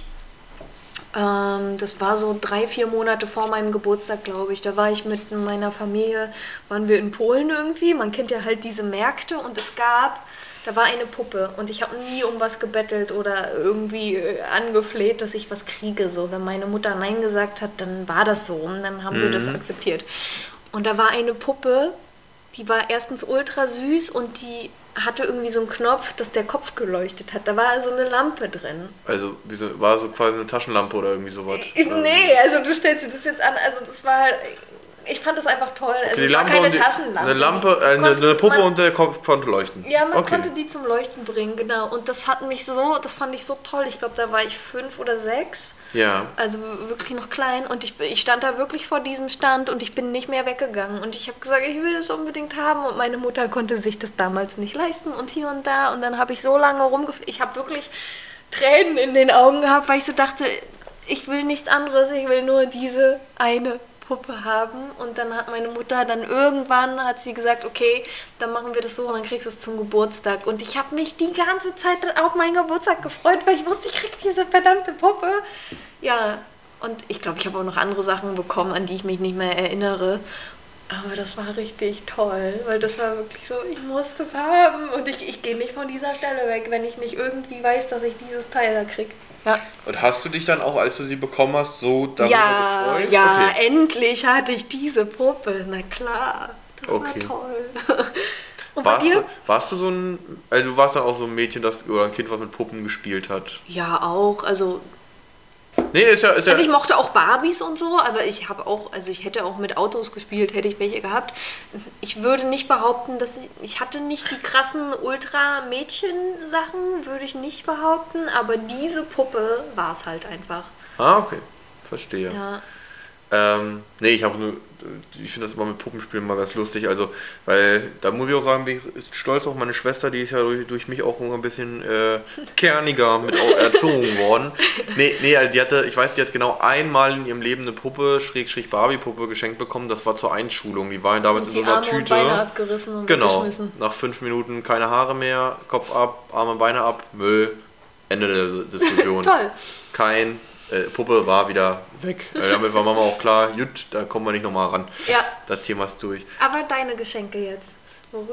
ähm, 1.16 1.76
das 1.76 2.00
war 2.00 2.16
so 2.16 2.38
drei, 2.40 2.68
vier 2.68 2.86
Monate 2.86 3.26
vor 3.26 3.48
meinem 3.48 3.72
Geburtstag, 3.72 4.24
glaube 4.24 4.52
ich. 4.52 4.62
Da 4.62 4.76
war 4.76 4.90
ich 4.90 5.04
mit 5.04 5.32
meiner 5.32 5.72
Familie, 5.72 6.32
waren 6.68 6.88
wir 6.88 6.98
in 6.98 7.10
Polen 7.10 7.50
irgendwie. 7.50 7.94
Man 7.94 8.12
kennt 8.12 8.30
ja 8.30 8.44
halt 8.44 8.62
diese 8.62 8.84
Märkte 8.84 9.38
und 9.38 9.58
es 9.58 9.74
gab, 9.74 10.20
da 10.64 10.76
war 10.76 10.84
eine 10.84 11.06
Puppe 11.06 11.50
und 11.56 11.68
ich 11.68 11.82
habe 11.82 11.96
nie 11.96 12.22
um 12.22 12.38
was 12.38 12.60
gebettelt 12.60 13.10
oder 13.10 13.54
irgendwie 13.54 14.14
äh, 14.14 14.40
angefleht, 14.42 15.20
dass 15.20 15.34
ich 15.34 15.50
was 15.50 15.66
kriege. 15.66 16.10
So, 16.10 16.30
wenn 16.30 16.44
meine 16.44 16.66
Mutter 16.66 16.94
Nein 16.94 17.20
gesagt 17.20 17.60
hat, 17.60 17.70
dann 17.78 18.08
war 18.08 18.24
das 18.24 18.46
so 18.46 18.54
und 18.54 18.84
dann 18.84 19.02
haben 19.02 19.20
wir 19.20 19.32
das 19.32 19.48
akzeptiert. 19.48 20.04
Und 20.72 20.86
da 20.86 20.98
war 20.98 21.10
eine 21.10 21.34
Puppe, 21.34 21.92
die 22.56 22.68
war 22.68 22.88
erstens 22.90 23.24
ultra 23.24 23.66
süß 23.66 24.10
und 24.10 24.40
die 24.40 24.70
hatte 24.94 25.24
irgendwie 25.24 25.50
so 25.50 25.60
einen 25.60 25.68
Knopf, 25.68 26.12
dass 26.14 26.30
der 26.30 26.44
Kopf 26.44 26.74
geleuchtet 26.76 27.32
hat. 27.32 27.48
Da 27.48 27.56
war 27.56 27.68
also 27.68 27.90
eine 27.90 28.08
Lampe 28.08 28.48
drin. 28.48 28.88
Also 29.06 29.36
wie 29.44 29.56
so, 29.56 29.80
war 29.80 29.98
so 29.98 30.08
quasi 30.08 30.34
eine 30.34 30.46
Taschenlampe 30.46 30.96
oder 30.96 31.10
irgendwie 31.10 31.32
sowas. 31.32 31.58
Nee, 31.74 32.36
also 32.42 32.62
du 32.62 32.72
stellst 32.74 33.06
dir 33.06 33.10
das 33.10 33.24
jetzt 33.24 33.40
an, 33.40 33.54
also 33.64 33.84
das 33.84 34.04
war 34.04 34.20
halt, 34.20 34.36
ich 35.06 35.20
fand 35.20 35.36
das 35.36 35.46
einfach 35.46 35.74
toll. 35.74 35.96
Also 36.04 36.16
Die 36.16 36.26
es 36.26 36.32
war 36.32 36.44
keine 36.46 36.70
die, 36.70 36.78
Taschenlampe. 36.78 37.30
eine 37.30 37.38
Lampe, 37.38 37.78
äh, 37.82 37.86
eine, 37.86 38.08
Konnte 38.08 38.24
eine 38.24 38.34
Puppe 38.36 38.58
man- 38.58 38.66
und 38.68 38.78
der 38.78 38.92
Kopf 38.92 39.22
konnte 39.24 39.50
leuchten. 39.50 39.84
Ja, 39.88 40.04
man 40.04 40.18
okay. 40.18 40.30
konnte 40.30 40.50
die 40.50 40.68
zum 40.68 40.86
Leuchten 40.86 41.24
bringen, 41.24 41.56
genau. 41.56 41.88
Und 41.88 42.08
das 42.08 42.28
hat 42.28 42.42
mich 42.42 42.64
so, 42.64 42.96
das 43.02 43.14
fand 43.14 43.34
ich 43.34 43.44
so 43.44 43.58
toll. 43.64 43.86
Ich 43.88 43.98
glaube, 43.98 44.14
da 44.16 44.30
war 44.30 44.44
ich 44.44 44.56
fünf 44.56 45.00
oder 45.00 45.18
sechs. 45.18 45.74
Ja. 45.94 46.26
Also 46.36 46.58
wirklich 46.88 47.12
noch 47.12 47.30
klein 47.30 47.66
und 47.66 47.84
ich, 47.84 47.98
ich 48.00 48.20
stand 48.20 48.42
da 48.42 48.58
wirklich 48.58 48.86
vor 48.86 49.00
diesem 49.00 49.28
Stand 49.28 49.70
und 49.70 49.80
ich 49.80 49.92
bin 49.92 50.12
nicht 50.12 50.28
mehr 50.28 50.44
weggegangen. 50.44 51.02
Und 51.02 51.16
ich 51.16 51.28
habe 51.28 51.40
gesagt, 51.40 51.62
ich 51.66 51.80
will 51.80 51.94
das 51.94 52.10
unbedingt 52.10 52.56
haben. 52.56 52.84
Und 52.84 52.98
meine 52.98 53.16
Mutter 53.16 53.48
konnte 53.48 53.80
sich 53.80 53.98
das 53.98 54.10
damals 54.16 54.58
nicht 54.58 54.74
leisten 54.74 55.12
und 55.12 55.30
hier 55.30 55.48
und 55.48 55.66
da. 55.66 55.94
Und 55.94 56.02
dann 56.02 56.18
habe 56.18 56.32
ich 56.32 56.42
so 56.42 56.56
lange 56.56 56.82
rumgeflogen. 56.82 57.28
Ich 57.28 57.40
habe 57.40 57.54
wirklich 57.56 57.88
Tränen 58.50 58.98
in 58.98 59.14
den 59.14 59.30
Augen 59.30 59.62
gehabt, 59.62 59.88
weil 59.88 59.98
ich 59.98 60.04
so 60.04 60.12
dachte, 60.12 60.44
ich 61.06 61.28
will 61.28 61.44
nichts 61.44 61.68
anderes, 61.68 62.10
ich 62.10 62.28
will 62.28 62.42
nur 62.42 62.66
diese 62.66 63.20
eine 63.36 63.78
Puppe 64.08 64.44
haben. 64.44 64.90
Und 64.98 65.18
dann 65.18 65.34
hat 65.34 65.50
meine 65.50 65.68
Mutter 65.68 66.04
dann 66.04 66.22
irgendwann 66.22 67.02
hat 67.02 67.22
sie 67.22 67.34
gesagt, 67.34 67.64
okay, 67.64 68.04
dann 68.38 68.52
machen 68.52 68.74
wir 68.74 68.80
das 68.80 68.96
so 68.96 69.06
und 69.06 69.14
dann 69.14 69.22
kriegst 69.22 69.46
du 69.46 69.50
es 69.50 69.60
zum 69.60 69.76
Geburtstag. 69.76 70.46
Und 70.46 70.60
ich 70.60 70.76
habe 70.76 70.94
mich 70.94 71.16
die 71.16 71.32
ganze 71.32 71.74
Zeit 71.76 71.98
auf 72.22 72.34
meinen 72.34 72.54
Geburtstag 72.54 73.02
gefreut, 73.02 73.40
weil 73.44 73.56
ich 73.56 73.66
wusste, 73.66 73.88
ich 73.88 73.94
krieg 73.94 74.12
diese 74.22 74.46
verdammte 74.46 74.92
Puppe. 74.92 75.30
Ja, 76.00 76.38
und 76.80 77.02
ich 77.08 77.20
glaube, 77.20 77.38
ich 77.38 77.46
habe 77.46 77.58
auch 77.58 77.64
noch 77.64 77.76
andere 77.76 78.02
Sachen 78.02 78.34
bekommen, 78.34 78.72
an 78.72 78.86
die 78.86 78.94
ich 78.94 79.04
mich 79.04 79.18
nicht 79.18 79.36
mehr 79.36 79.56
erinnere. 79.56 80.20
Aber 80.88 81.16
das 81.16 81.36
war 81.38 81.56
richtig 81.56 82.02
toll, 82.04 82.60
weil 82.66 82.78
das 82.78 82.98
war 82.98 83.16
wirklich 83.16 83.48
so, 83.48 83.54
ich 83.70 83.80
muss 83.82 84.06
das 84.18 84.34
haben 84.34 84.90
und 84.90 85.08
ich, 85.08 85.26
ich 85.26 85.40
gehe 85.40 85.56
nicht 85.56 85.72
von 85.72 85.88
dieser 85.88 86.14
Stelle 86.14 86.46
weg, 86.46 86.66
wenn 86.68 86.84
ich 86.84 86.98
nicht 86.98 87.14
irgendwie 87.14 87.62
weiß, 87.62 87.88
dass 87.88 88.02
ich 88.02 88.14
dieses 88.18 88.48
Teil 88.50 88.74
da 88.74 88.84
krieg. 88.84 89.10
Ja, 89.44 89.60
Und 89.86 90.00
hast 90.00 90.24
du 90.24 90.28
dich 90.30 90.44
dann 90.44 90.60
auch, 90.62 90.76
als 90.76 90.96
du 90.96 91.04
sie 91.04 91.16
bekommen 91.16 91.54
hast, 91.56 91.80
so 91.80 92.06
darüber 92.06 92.30
ja, 92.30 92.94
gefreut? 92.96 93.12
ja 93.12 93.48
Okay. 93.50 93.66
endlich 93.66 94.24
hatte 94.26 94.52
ich 94.52 94.66
diese 94.68 95.04
Puppe, 95.06 95.66
na 95.68 95.82
klar. 95.82 96.50
Das 96.80 96.88
Okay. 96.94 97.20
war 97.28 97.28
toll. 97.28 97.70
Und 98.74 98.84
Warst 98.84 99.06
du, 99.06 99.24
warst 99.46 99.70
du 99.72 99.76
so 99.76 99.88
ein, 99.88 100.18
also 100.50 100.70
du 100.70 100.76
warst 100.76 100.96
dann 100.96 101.04
auch 101.04 101.16
so 101.16 101.26
ein 101.26 101.34
Mädchen, 101.34 101.62
das 101.62 101.88
oder 101.88 102.06
ein 102.06 102.12
Kind, 102.12 102.28
was 102.30 102.40
mit 102.40 102.50
Puppen 102.50 102.82
gespielt 102.82 103.28
hat? 103.28 103.60
Ja, 103.68 104.02
auch. 104.02 104.42
Also 104.42 104.80
Nee, 105.94 106.10
ist 106.10 106.22
ja, 106.24 106.30
ist 106.30 106.46
ja 106.46 106.54
Also 106.54 106.64
ich 106.64 106.68
mochte 106.68 106.98
auch 106.98 107.10
Barbies 107.10 107.62
und 107.62 107.78
so, 107.78 108.00
aber 108.00 108.26
ich 108.26 108.48
habe 108.48 108.66
auch, 108.66 108.92
also 108.92 109.12
ich 109.12 109.24
hätte 109.24 109.44
auch 109.44 109.58
mit 109.58 109.76
Autos 109.76 110.10
gespielt, 110.10 110.52
hätte 110.52 110.66
ich 110.66 110.80
welche 110.80 111.00
gehabt. 111.00 111.32
Ich 112.00 112.20
würde 112.20 112.46
nicht 112.46 112.66
behaupten, 112.66 113.20
dass 113.20 113.36
ich, 113.36 113.48
ich 113.62 113.78
hatte 113.78 114.00
nicht 114.00 114.28
die 114.32 114.40
krassen 114.40 114.92
Ultra-Mädchen-Sachen, 114.92 117.06
würde 117.06 117.24
ich 117.24 117.36
nicht 117.36 117.64
behaupten, 117.64 118.28
aber 118.28 118.56
diese 118.56 119.04
Puppe 119.04 119.62
war 119.76 119.92
es 119.92 120.04
halt 120.04 120.26
einfach. 120.26 120.64
Ah, 120.98 121.18
okay. 121.18 121.38
Verstehe. 121.88 122.32
Ja. 122.32 122.60
Ähm, 123.34 123.82
nee, 123.98 124.10
ich 124.10 124.22
habe 124.22 124.38
nur, 124.38 124.52
ich 125.20 125.32
finde 125.32 125.48
das 125.48 125.56
immer 125.56 125.64
mit 125.64 125.78
Puppenspielen 125.78 126.24
mal 126.24 126.36
ganz 126.36 126.54
lustig, 126.54 126.86
also, 126.86 127.10
weil, 127.46 127.90
da 128.00 128.12
muss 128.12 128.28
ich 128.28 128.34
auch 128.34 128.44
sagen, 128.44 128.64
bin 128.64 128.80
ich 128.94 129.04
stolz 129.10 129.44
auf 129.46 129.56
meine 129.56 129.74
Schwester, 129.74 130.08
die 130.08 130.20
ist 130.20 130.30
ja 130.30 130.38
durch, 130.38 130.66
durch 130.68 130.86
mich 130.86 131.02
auch 131.02 131.20
ein 131.20 131.42
bisschen 131.42 131.82
äh, 131.82 132.20
kerniger 132.56 133.18
mit 133.18 133.34
erzogen 133.34 134.18
worden. 134.18 134.52
Nee, 134.96 135.16
nee, 135.20 135.36
also 135.36 135.50
die 135.50 135.60
hatte, 135.60 135.84
ich 135.88 135.96
weiß, 135.96 136.14
die 136.14 136.20
hat 136.20 136.32
genau 136.32 136.58
einmal 136.60 137.14
in 137.14 137.26
ihrem 137.26 137.42
Leben 137.42 137.62
eine 137.62 137.72
Puppe, 137.72 138.20
schräg, 138.20 138.48
schräg 138.48 138.70
Barbie-Puppe 138.70 139.26
geschenkt 139.26 139.58
bekommen, 139.58 139.88
das 139.88 140.06
war 140.06 140.14
zur 140.14 140.32
Einschulung, 140.32 140.90
die 140.90 141.02
waren 141.02 141.24
damals 141.24 141.48
Und 141.48 141.56
in 141.56 141.58
so 141.58 141.64
einer 141.64 141.78
Arme 141.78 141.90
und 141.90 141.98
Tüte. 141.98 142.14
Beine 142.14 142.40
abgerissen 142.40 142.94
und 142.94 143.06
Genau, 143.06 143.46
nach 143.80 143.92
fünf 143.92 144.20
Minuten 144.20 144.62
keine 144.62 144.90
Haare 144.90 145.16
mehr, 145.16 145.56
Kopf 145.66 145.92
ab, 145.92 146.28
Arme 146.32 146.52
und 146.52 146.58
Beine 146.58 146.82
ab, 146.82 147.04
Müll, 147.12 147.56
Ende 148.08 148.28
der 148.28 148.78
Diskussion. 148.78 149.22
Toll. 149.24 149.50
Kein, 149.92 150.38
äh, 150.70 150.80
Puppe 150.82 151.26
war 151.26 151.48
wieder 151.48 151.82
weg. 152.06 152.30
Damit 152.34 152.72
war 152.74 152.82
Mama 152.82 153.00
auch 153.00 153.18
klar, 153.18 153.52
gut, 153.52 153.86
da 153.90 154.04
kommen 154.04 154.26
wir 154.26 154.32
nicht 154.32 154.44
nochmal 154.44 154.68
ran. 154.68 154.88
Ja. 155.06 155.20
Das 155.46 155.62
Thema 155.62 155.84
ist 155.84 156.02
durch. 156.02 156.24
Aber 156.40 156.62
deine 156.64 156.96
Geschenke 156.96 157.38
jetzt. 157.38 157.78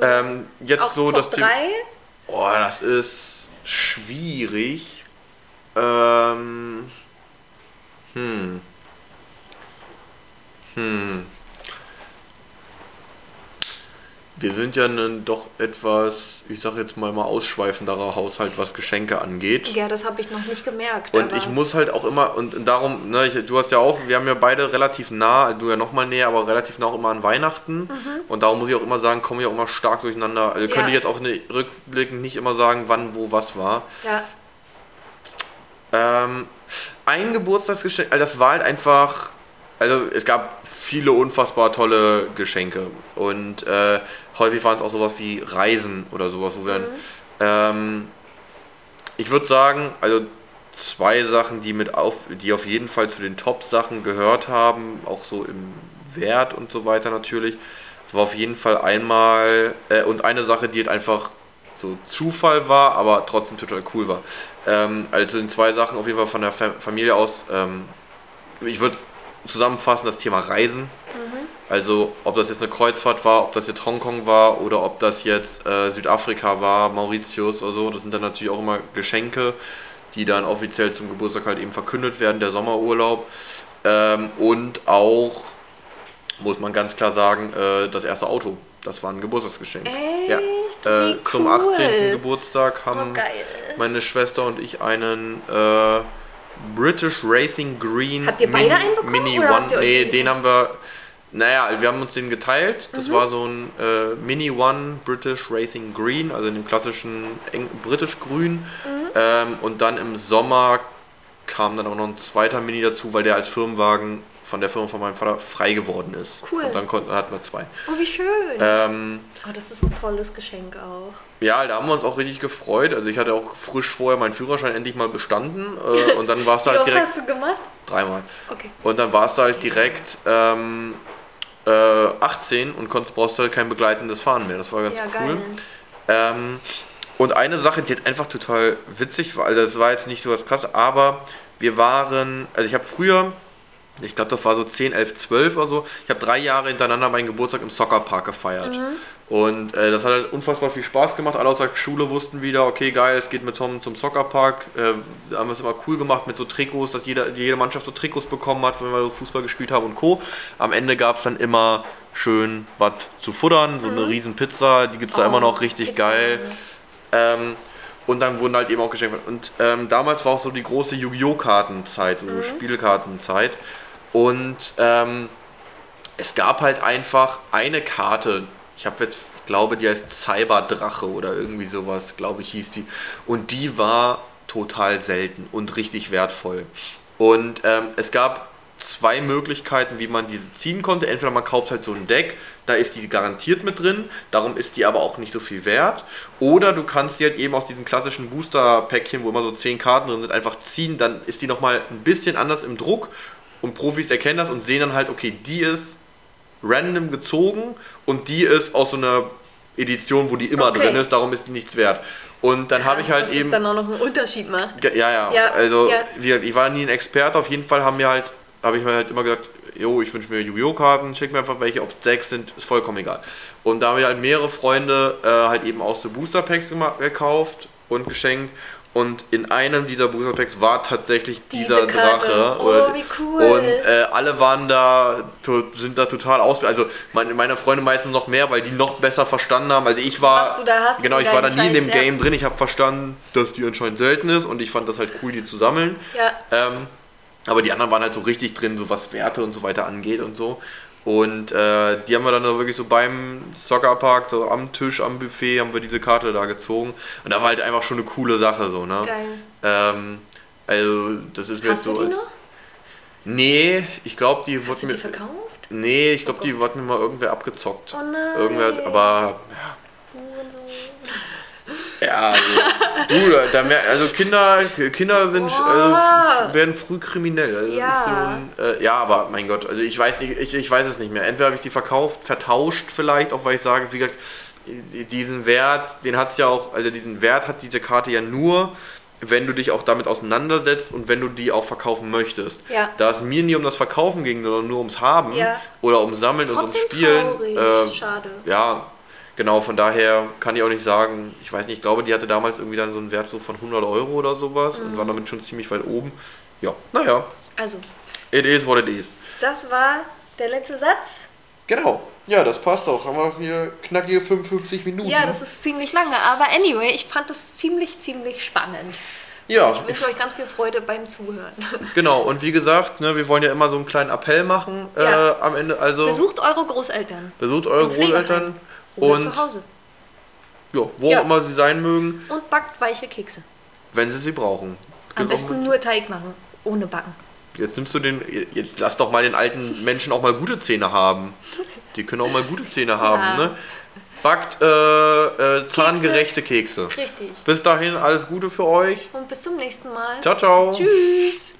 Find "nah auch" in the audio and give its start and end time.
26.79-26.95